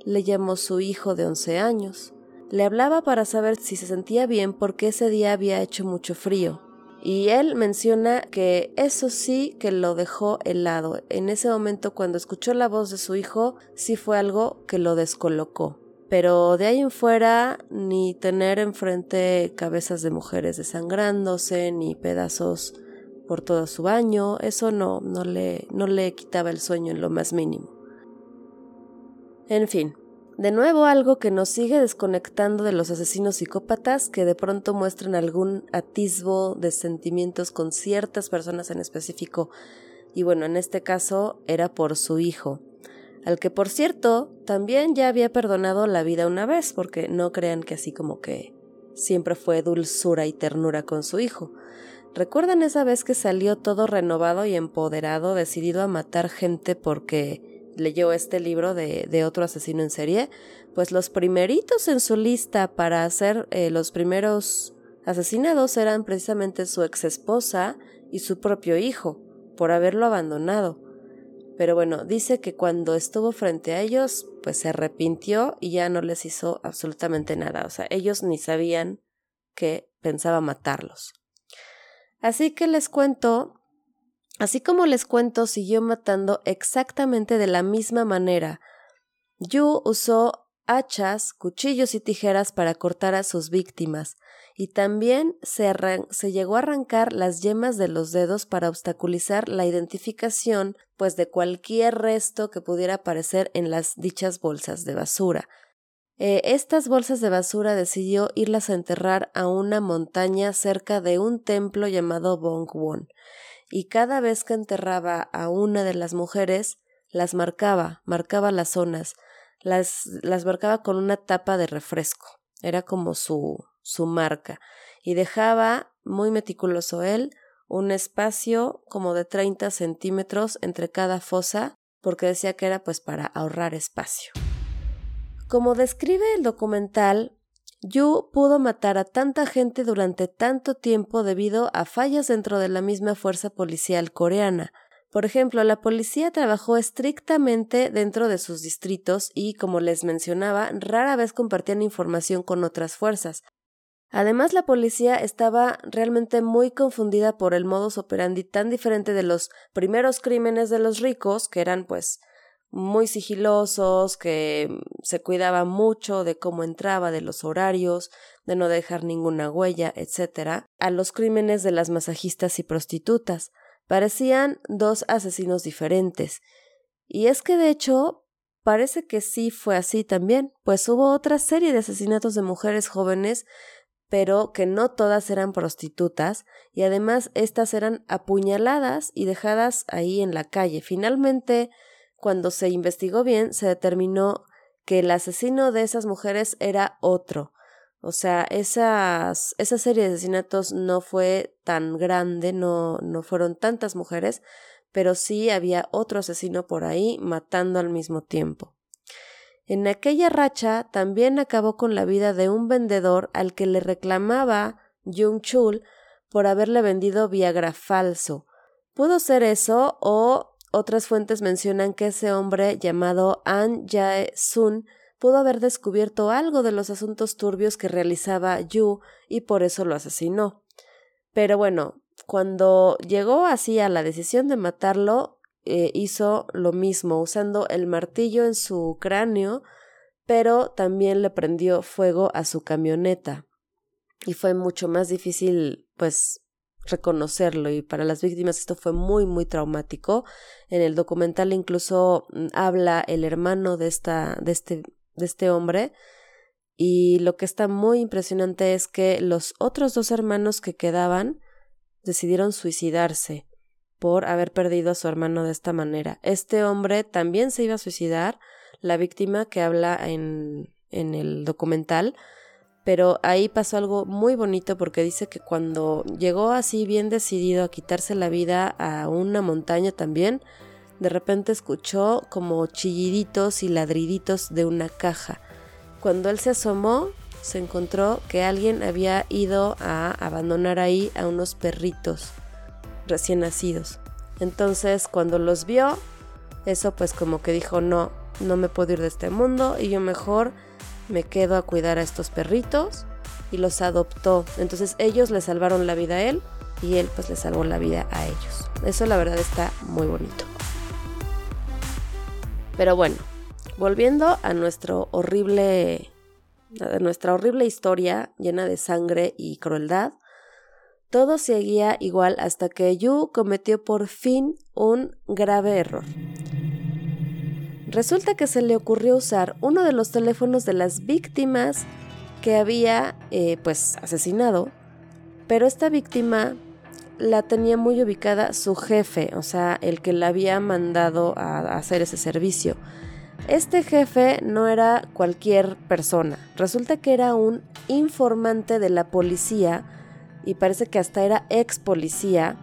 [0.05, 2.13] le llamó su hijo de once años.
[2.51, 6.59] Le hablaba para saber si se sentía bien porque ese día había hecho mucho frío.
[7.01, 11.01] Y él menciona que eso sí que lo dejó helado.
[11.07, 14.95] En ese momento cuando escuchó la voz de su hijo, sí fue algo que lo
[14.95, 15.79] descolocó.
[16.09, 22.73] Pero de ahí en fuera, ni tener enfrente cabezas de mujeres desangrándose, ni pedazos
[23.29, 27.09] por todo su baño, eso no, no, le, no le quitaba el sueño en lo
[27.09, 27.71] más mínimo.
[29.47, 29.95] En fin,
[30.41, 35.13] de nuevo algo que nos sigue desconectando de los asesinos psicópatas que de pronto muestran
[35.13, 39.51] algún atisbo de sentimientos con ciertas personas en específico,
[40.15, 42.59] y bueno, en este caso era por su hijo,
[43.23, 47.61] al que por cierto también ya había perdonado la vida una vez, porque no crean
[47.61, 48.55] que así como que
[48.95, 51.51] siempre fue dulzura y ternura con su hijo.
[52.15, 58.11] ¿Recuerdan esa vez que salió todo renovado y empoderado, decidido a matar gente porque leyó
[58.11, 60.29] este libro de, de otro asesino en serie?
[60.73, 64.73] Pues los primeritos en su lista para hacer eh, los primeros
[65.05, 67.77] asesinados eran precisamente su ex esposa
[68.11, 69.19] y su propio hijo,
[69.57, 70.79] por haberlo abandonado.
[71.57, 76.01] Pero bueno, dice que cuando estuvo frente a ellos, pues se arrepintió y ya no
[76.01, 77.65] les hizo absolutamente nada.
[77.65, 78.99] O sea, ellos ni sabían
[79.53, 81.13] que pensaba matarlos.
[82.19, 83.60] Así que les cuento,
[84.41, 88.59] así como les cuento, siguió matando exactamente de la misma manera.
[89.37, 94.17] Yu usó hachas, cuchillos y tijeras para cortar a sus víctimas,
[94.55, 95.71] y también se,
[96.09, 101.29] se, llegó a arrancar las yemas de los dedos para obstaculizar la identificación, pues de
[101.29, 105.47] cualquier resto que pudiera aparecer en las dichas bolsas de basura.
[106.17, 111.43] Eh, estas bolsas de basura decidió irlas a enterrar a una montaña cerca de un
[111.43, 113.07] templo llamado Bongwon.
[113.71, 116.77] Y cada vez que enterraba a una de las mujeres,
[117.09, 119.15] las marcaba, marcaba las zonas,
[119.61, 122.27] las, las marcaba con una tapa de refresco.
[122.61, 124.59] Era como su, su marca.
[125.03, 127.31] Y dejaba, muy meticuloso él,
[127.67, 133.25] un espacio como de 30 centímetros entre cada fosa, porque decía que era pues para
[133.25, 134.33] ahorrar espacio.
[135.47, 137.37] Como describe el documental,
[137.83, 142.81] Yu pudo matar a tanta gente durante tanto tiempo debido a fallas dentro de la
[142.81, 144.71] misma fuerza policial coreana.
[145.09, 151.15] Por ejemplo, la policía trabajó estrictamente dentro de sus distritos y, como les mencionaba, rara
[151.15, 153.41] vez compartían información con otras fuerzas.
[154.11, 159.49] Además, la policía estaba realmente muy confundida por el modus operandi tan diferente de los
[159.73, 162.19] primeros crímenes de los ricos, que eran pues
[162.71, 164.69] muy sigilosos, que
[165.03, 168.09] se cuidaba mucho de cómo entraba, de los horarios,
[168.45, 173.51] de no dejar ninguna huella, etc., a los crímenes de las masajistas y prostitutas.
[173.87, 176.39] Parecían dos asesinos diferentes.
[177.07, 178.25] Y es que de hecho
[178.63, 183.45] parece que sí fue así también, pues hubo otra serie de asesinatos de mujeres jóvenes,
[184.07, 190.33] pero que no todas eran prostitutas, y además estas eran apuñaladas y dejadas ahí en
[190.33, 190.81] la calle.
[190.81, 191.69] Finalmente,
[192.21, 194.45] cuando se investigó bien, se determinó
[194.85, 197.51] que el asesino de esas mujeres era otro.
[197.99, 203.95] O sea, esas, esa serie de asesinatos no fue tan grande, no, no fueron tantas
[203.95, 204.41] mujeres,
[204.91, 208.75] pero sí había otro asesino por ahí matando al mismo tiempo.
[209.65, 214.79] En aquella racha también acabó con la vida de un vendedor al que le reclamaba
[215.05, 215.83] Jung Chul
[216.29, 218.47] por haberle vendido Viagra falso.
[218.93, 224.85] Pudo ser eso o otras fuentes mencionan que ese hombre llamado An Jae-sun
[225.19, 229.95] pudo haber descubierto algo de los asuntos turbios que realizaba Yu y por eso lo
[229.95, 230.63] asesinó.
[231.33, 237.67] Pero bueno, cuando llegó así a la decisión de matarlo, eh, hizo lo mismo, usando
[237.67, 239.61] el martillo en su cráneo,
[240.25, 243.45] pero también le prendió fuego a su camioneta.
[244.25, 246.41] Y fue mucho más difícil, pues,
[246.85, 250.25] reconocerlo y para las víctimas esto fue muy muy traumático.
[250.69, 254.83] En el documental incluso mm, habla el hermano de esta de este
[255.15, 255.93] de este hombre
[256.77, 261.39] y lo que está muy impresionante es que los otros dos hermanos que quedaban
[262.03, 263.47] decidieron suicidarse
[263.99, 266.19] por haber perdido a su hermano de esta manera.
[266.23, 268.39] Este hombre también se iba a suicidar,
[268.79, 272.15] la víctima que habla en en el documental
[272.83, 277.69] pero ahí pasó algo muy bonito porque dice que cuando llegó así bien decidido a
[277.69, 280.41] quitarse la vida a una montaña también,
[280.99, 285.41] de repente escuchó como chilliditos y ladriditos de una caja.
[285.99, 287.09] Cuando él se asomó,
[287.41, 292.31] se encontró que alguien había ido a abandonar ahí a unos perritos
[293.07, 293.99] recién nacidos.
[294.39, 295.97] Entonces, cuando los vio,
[296.65, 299.99] eso pues como que dijo, no, no me puedo ir de este mundo y yo
[299.99, 300.51] mejor
[301.11, 303.05] me quedo a cuidar a estos perritos
[303.51, 304.45] y los adoptó.
[304.57, 306.41] Entonces ellos le salvaron la vida a él
[306.81, 308.69] y él pues le salvó la vida a ellos.
[308.85, 310.45] Eso la verdad está muy bonito.
[312.77, 313.15] Pero bueno,
[313.77, 316.09] volviendo a nuestro horrible
[316.79, 320.13] a nuestra horrible historia llena de sangre y crueldad,
[321.09, 326.05] todo seguía igual hasta que Yu cometió por fin un grave error.
[327.91, 331.83] Resulta que se le ocurrió usar uno de los teléfonos de las víctimas
[332.41, 334.69] que había eh, pues asesinado,
[335.47, 336.55] pero esta víctima
[337.19, 342.01] la tenía muy ubicada su jefe, o sea, el que la había mandado a hacer
[342.01, 342.77] ese servicio.
[343.49, 349.83] Este jefe no era cualquier persona, resulta que era un informante de la policía
[350.45, 352.55] y parece que hasta era ex policía.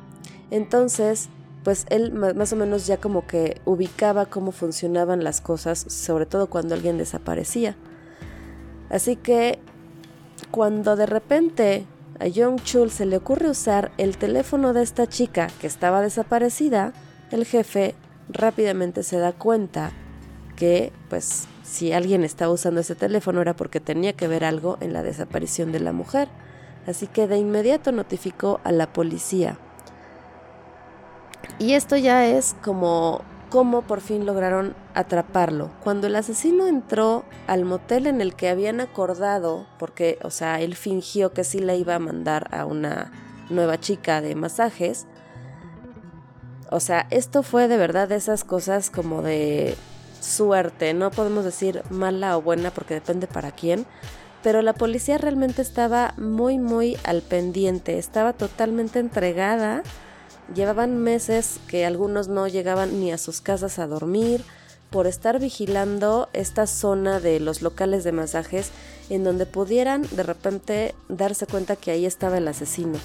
[0.50, 1.28] Entonces,
[1.68, 6.46] pues él más o menos ya como que ubicaba cómo funcionaban las cosas, sobre todo
[6.46, 7.76] cuando alguien desaparecía.
[8.88, 9.58] Así que
[10.50, 11.84] cuando de repente
[12.20, 16.94] a Young Chul se le ocurre usar el teléfono de esta chica que estaba desaparecida,
[17.32, 17.94] el jefe
[18.30, 19.92] rápidamente se da cuenta
[20.56, 24.94] que pues si alguien estaba usando ese teléfono era porque tenía que ver algo en
[24.94, 26.28] la desaparición de la mujer.
[26.86, 29.58] Así que de inmediato notificó a la policía
[31.58, 35.70] y esto ya es como cómo por fin lograron atraparlo.
[35.82, 40.74] Cuando el asesino entró al motel en el que habían acordado, porque, o sea, él
[40.74, 43.12] fingió que sí le iba a mandar a una
[43.48, 45.06] nueva chica de masajes,
[46.70, 49.74] o sea, esto fue de verdad de esas cosas como de
[50.20, 53.86] suerte, no podemos decir mala o buena porque depende para quién,
[54.42, 59.82] pero la policía realmente estaba muy, muy al pendiente, estaba totalmente entregada
[60.54, 64.44] llevaban meses que algunos no llegaban ni a sus casas a dormir
[64.90, 68.70] por estar vigilando esta zona de los locales de masajes
[69.10, 72.98] en donde pudieran de repente darse cuenta que ahí estaba el asesino.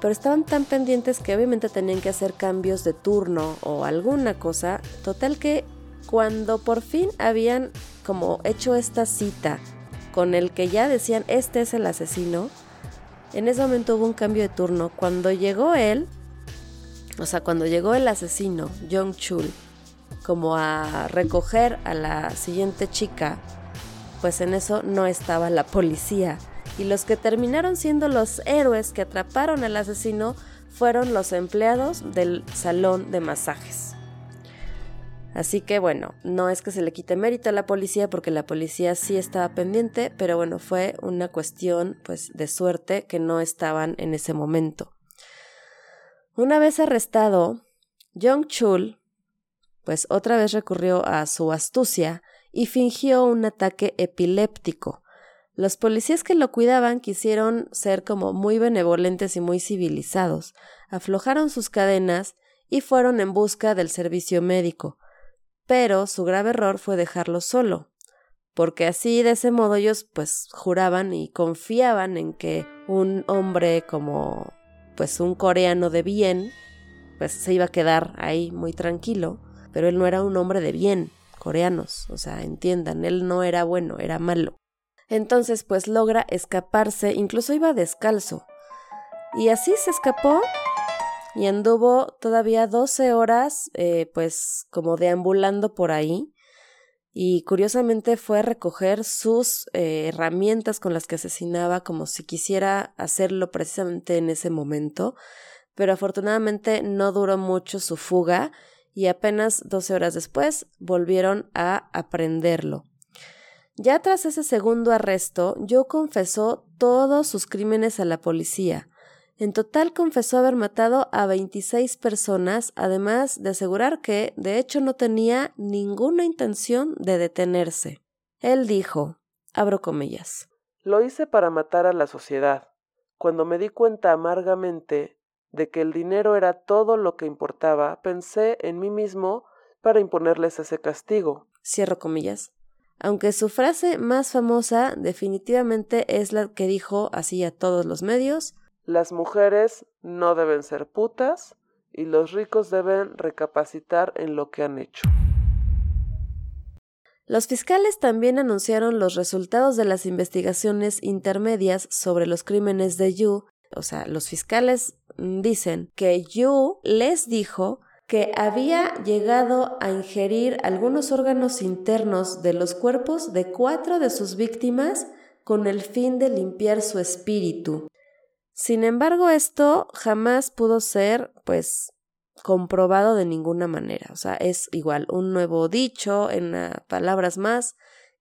[0.00, 4.80] Pero estaban tan pendientes que obviamente tenían que hacer cambios de turno o alguna cosa.
[5.02, 5.64] Total que
[6.06, 7.70] cuando por fin habían
[8.04, 9.58] como hecho esta cita
[10.12, 12.48] con el que ya decían este es el asesino,
[13.32, 14.90] en ese momento hubo un cambio de turno.
[14.94, 16.06] Cuando llegó él,
[17.18, 19.50] o sea, cuando llegó el asesino, Jong Chul,
[20.24, 23.38] como a recoger a la siguiente chica,
[24.20, 26.38] pues en eso no estaba la policía.
[26.78, 30.34] Y los que terminaron siendo los héroes que atraparon al asesino
[30.68, 33.94] fueron los empleados del salón de masajes.
[35.32, 38.46] Así que bueno, no es que se le quite mérito a la policía porque la
[38.46, 43.94] policía sí estaba pendiente, pero bueno, fue una cuestión pues de suerte que no estaban
[43.98, 44.95] en ese momento.
[46.36, 47.62] Una vez arrestado,
[48.14, 48.98] Jong Chul
[49.86, 52.20] pues otra vez recurrió a su astucia
[52.50, 55.04] y fingió un ataque epiléptico.
[55.54, 60.54] Los policías que lo cuidaban quisieron ser como muy benevolentes y muy civilizados,
[60.90, 62.34] aflojaron sus cadenas
[62.68, 64.98] y fueron en busca del servicio médico.
[65.66, 67.92] Pero su grave error fue dejarlo solo,
[68.54, 74.52] porque así de ese modo ellos pues juraban y confiaban en que un hombre como
[74.96, 76.52] pues un coreano de bien
[77.18, 79.40] pues se iba a quedar ahí muy tranquilo
[79.76, 83.62] pero él no era un hombre de bien, coreanos, o sea, entiendan, él no era
[83.62, 84.56] bueno, era malo.
[85.10, 88.46] Entonces, pues logra escaparse, incluso iba descalzo.
[89.34, 90.40] Y así se escapó
[91.34, 96.32] y anduvo todavía 12 horas, eh, pues como deambulando por ahí.
[97.18, 102.92] Y curiosamente fue a recoger sus eh, herramientas con las que asesinaba, como si quisiera
[102.98, 105.14] hacerlo precisamente en ese momento.
[105.74, 108.52] Pero afortunadamente no duró mucho su fuga
[108.92, 112.84] y apenas 12 horas después volvieron a aprenderlo.
[113.76, 118.90] Ya tras ese segundo arresto, Joe confesó todos sus crímenes a la policía.
[119.38, 124.94] En total confesó haber matado a 26 personas, además de asegurar que, de hecho, no
[124.94, 128.00] tenía ninguna intención de detenerse.
[128.40, 129.18] Él dijo,
[129.52, 130.48] abro comillas,
[130.82, 132.68] Lo hice para matar a la sociedad.
[133.18, 135.18] Cuando me di cuenta amargamente
[135.52, 139.44] de que el dinero era todo lo que importaba, pensé en mí mismo
[139.82, 141.46] para imponerles ese castigo.
[141.62, 142.52] Cierro comillas.
[142.98, 148.54] Aunque su frase más famosa definitivamente es la que dijo así a todos los medios
[148.86, 151.56] Las mujeres no deben ser putas
[151.92, 155.08] y los ricos deben recapacitar en lo que han hecho.
[157.26, 163.44] Los fiscales también anunciaron los resultados de las investigaciones intermedias sobre los crímenes de Yu
[163.74, 171.10] o sea, los fiscales dicen que Yu les dijo que había llegado a ingerir algunos
[171.10, 175.08] órganos internos de los cuerpos de cuatro de sus víctimas
[175.42, 177.88] con el fin de limpiar su espíritu.
[178.58, 181.92] Sin embargo, esto jamás pudo ser, pues,
[182.42, 184.08] comprobado de ninguna manera.
[184.12, 186.54] O sea, es igual un nuevo dicho, en
[186.88, 187.74] palabras más,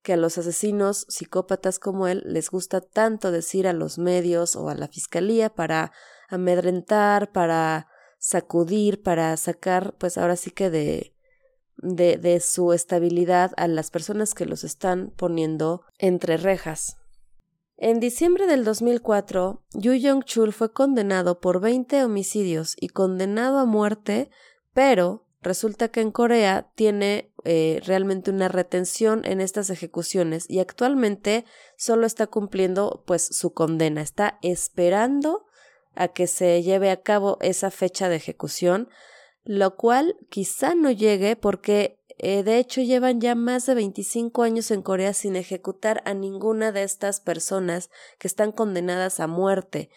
[0.04, 4.68] que a los asesinos psicópatas como él les gusta tanto decir a los medios o
[4.68, 5.94] a la fiscalía para
[6.28, 7.88] amedrentar, para
[8.20, 11.16] sacudir, para sacar, pues ahora sí que de,
[11.78, 16.98] de, de su estabilidad a las personas que los están poniendo entre rejas.
[17.78, 24.30] En diciembre del 2004, Yu Yong-chul fue condenado por 20 homicidios y condenado a muerte,
[24.74, 31.46] pero Resulta que en Corea tiene eh, realmente una retención en estas ejecuciones y actualmente
[31.78, 35.46] solo está cumpliendo pues su condena, está esperando
[35.94, 38.90] a que se lleve a cabo esa fecha de ejecución,
[39.44, 44.72] lo cual quizá no llegue porque eh, de hecho llevan ya más de 25 años
[44.72, 47.90] en Corea sin ejecutar a ninguna de estas personas
[48.20, 49.90] que están condenadas a muerte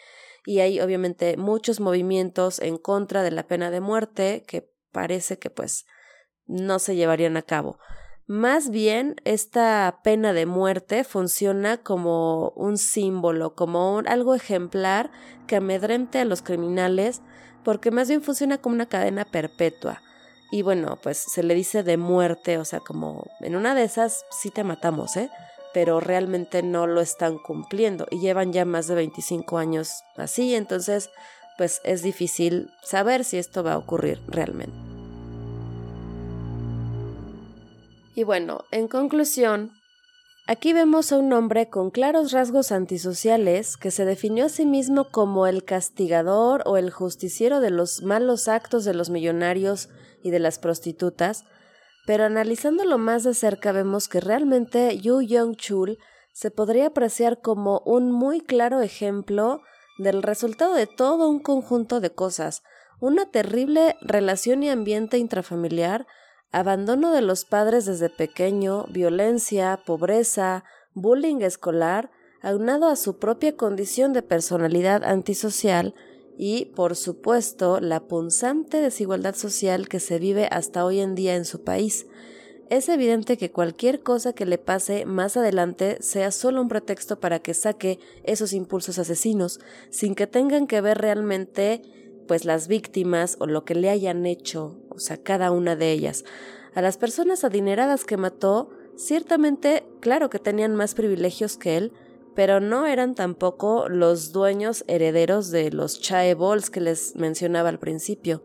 [0.49, 5.51] y hay obviamente muchos movimientos en contra de la pena de muerte que parece que
[5.51, 5.85] pues
[6.47, 7.79] no se llevarían a cabo.
[8.27, 15.11] Más bien, esta pena de muerte funciona como un símbolo, como algo ejemplar
[15.47, 17.23] que amedrente a los criminales,
[17.65, 20.03] porque más bien funciona como una cadena perpetua.
[20.51, 24.25] Y bueno, pues se le dice de muerte, o sea, como en una de esas
[24.31, 25.31] sí te matamos, ¿eh?
[25.75, 31.11] Pero realmente no lo están cumpliendo y llevan ya más de 25 años así, entonces
[31.59, 34.77] pues es difícil saber si esto va a ocurrir realmente.
[38.15, 39.73] Y bueno, en conclusión,
[40.51, 45.11] Aquí vemos a un hombre con claros rasgos antisociales que se definió a sí mismo
[45.11, 49.91] como el castigador o el justiciero de los malos actos de los millonarios
[50.23, 51.45] y de las prostitutas,
[52.07, 55.99] pero analizándolo más de cerca vemos que realmente Yu Yong-chul
[56.33, 59.61] se podría apreciar como un muy claro ejemplo
[59.99, 62.63] del resultado de todo un conjunto de cosas,
[63.01, 66.07] una terrible relación y ambiente intrafamiliar,
[66.51, 70.65] abandono de los padres desde pequeño, violencia, pobreza,
[70.95, 72.11] bullying escolar,
[72.41, 75.95] aunado a su propia condición de personalidad antisocial
[76.39, 81.45] y, por supuesto, la punzante desigualdad social que se vive hasta hoy en día en
[81.45, 82.07] su país.
[82.71, 87.41] Es evidente que cualquier cosa que le pase más adelante sea solo un pretexto para
[87.41, 89.59] que saque esos impulsos asesinos,
[89.91, 91.83] sin que tengan que ver realmente
[92.29, 96.25] pues las víctimas o lo que le hayan hecho, o sea, cada una de ellas.
[96.75, 101.93] A las personas adineradas que mató, ciertamente, claro que tenían más privilegios que él,
[102.39, 108.45] pero no eran tampoco los dueños herederos de los chaebols que les mencionaba al principio.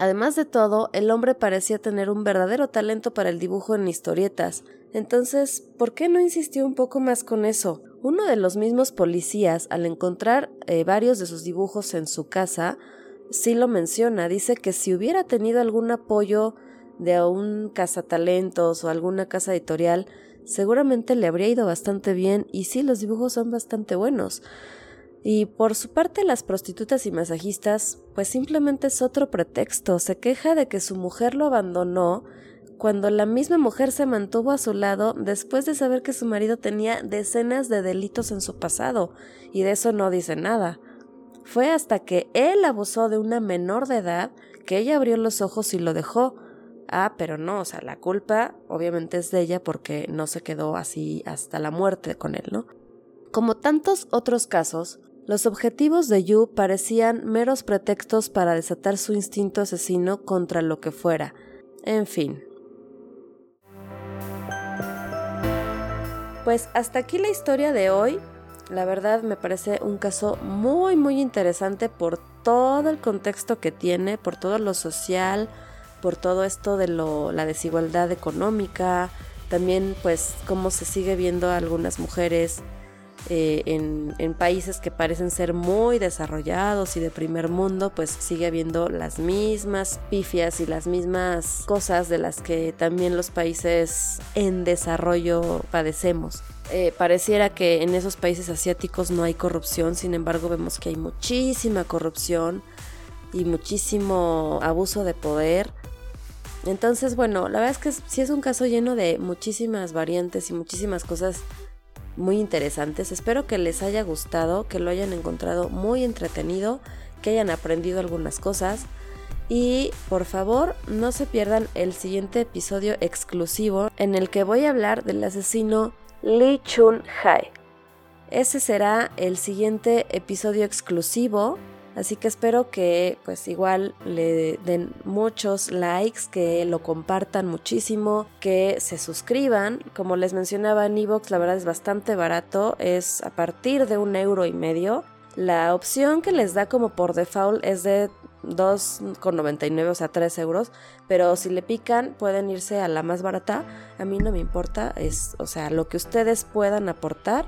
[0.00, 4.64] Además de todo, el hombre parecía tener un verdadero talento para el dibujo en historietas.
[4.92, 7.84] Entonces, ¿por qué no insistió un poco más con eso?
[8.02, 12.78] Uno de los mismos policías, al encontrar eh, varios de sus dibujos en su casa,
[13.30, 16.56] sí lo menciona, dice que si hubiera tenido algún apoyo
[16.98, 20.06] de un cazatalentos o alguna casa editorial,
[20.44, 24.42] seguramente le habría ido bastante bien y sí, los dibujos son bastante buenos.
[25.22, 30.54] Y por su parte las prostitutas y masajistas, pues simplemente es otro pretexto, se queja
[30.54, 32.24] de que su mujer lo abandonó
[32.78, 36.56] cuando la misma mujer se mantuvo a su lado después de saber que su marido
[36.56, 39.12] tenía decenas de delitos en su pasado,
[39.52, 40.80] y de eso no dice nada.
[41.44, 44.30] Fue hasta que él abusó de una menor de edad
[44.64, 46.36] que ella abrió los ojos y lo dejó.
[46.92, 50.76] Ah, pero no, o sea, la culpa obviamente es de ella porque no se quedó
[50.76, 52.66] así hasta la muerte con él, ¿no?
[53.30, 59.60] Como tantos otros casos, los objetivos de Yu parecían meros pretextos para desatar su instinto
[59.60, 61.32] asesino contra lo que fuera.
[61.84, 62.42] En fin.
[66.44, 68.18] Pues hasta aquí la historia de hoy.
[68.68, 74.18] La verdad me parece un caso muy muy interesante por todo el contexto que tiene,
[74.18, 75.48] por todo lo social,
[76.00, 79.10] por todo esto de lo, la desigualdad económica,
[79.48, 82.62] también pues cómo se sigue viendo a algunas mujeres
[83.28, 88.46] eh, en, en, países que parecen ser muy desarrollados y de primer mundo, pues sigue
[88.46, 94.64] habiendo las mismas pifias y las mismas cosas de las que también los países en
[94.64, 96.42] desarrollo padecemos.
[96.72, 100.96] Eh, pareciera que en esos países asiáticos no hay corrupción, sin embargo vemos que hay
[100.96, 102.62] muchísima corrupción
[103.32, 105.70] y muchísimo abuso de poder.
[106.66, 110.52] Entonces, bueno, la verdad es que sí es un caso lleno de muchísimas variantes y
[110.52, 111.40] muchísimas cosas
[112.16, 113.12] muy interesantes.
[113.12, 116.80] Espero que les haya gustado, que lo hayan encontrado muy entretenido,
[117.22, 118.86] que hayan aprendido algunas cosas.
[119.48, 124.70] Y por favor, no se pierdan el siguiente episodio exclusivo en el que voy a
[124.70, 127.50] hablar del asesino Lee Chun Hai.
[128.30, 131.58] Ese será el siguiente episodio exclusivo,
[132.00, 138.76] así que espero que pues igual le den muchos likes, que lo compartan muchísimo, que
[138.80, 139.82] se suscriban.
[139.94, 144.16] Como les mencionaba en Evox, la verdad es bastante barato, es a partir de un
[144.16, 145.04] euro y medio.
[145.36, 148.10] La opción que les da como por default es de
[148.42, 150.72] 2,99, o sea, 3 euros.
[151.08, 153.64] Pero si le pican, pueden irse a la más barata.
[153.98, 157.46] A mí no me importa, es, o sea, lo que ustedes puedan aportar.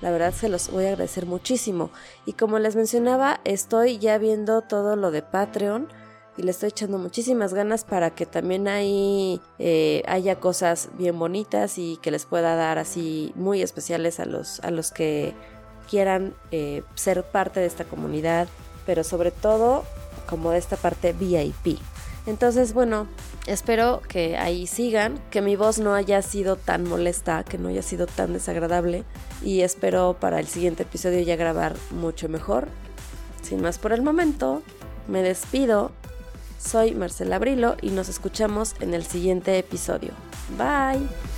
[0.00, 1.90] La verdad se los voy a agradecer muchísimo.
[2.26, 5.88] Y como les mencionaba, estoy ya viendo todo lo de Patreon
[6.36, 11.78] y le estoy echando muchísimas ganas para que también ahí eh, haya cosas bien bonitas
[11.78, 15.32] y que les pueda dar así muy especiales a los, a los que
[15.88, 18.48] quieran eh, ser parte de esta comunidad,
[18.84, 19.84] pero sobre todo
[20.28, 21.78] como de esta parte VIP.
[22.26, 23.06] Entonces, bueno,
[23.46, 27.82] espero que ahí sigan, que mi voz no haya sido tan molesta, que no haya
[27.82, 29.04] sido tan desagradable
[29.42, 32.68] y espero para el siguiente episodio ya grabar mucho mejor.
[33.42, 34.62] Sin más por el momento,
[35.08, 35.92] me despido.
[36.58, 40.12] Soy Marcela Brilo y nos escuchamos en el siguiente episodio.
[40.56, 41.33] Bye.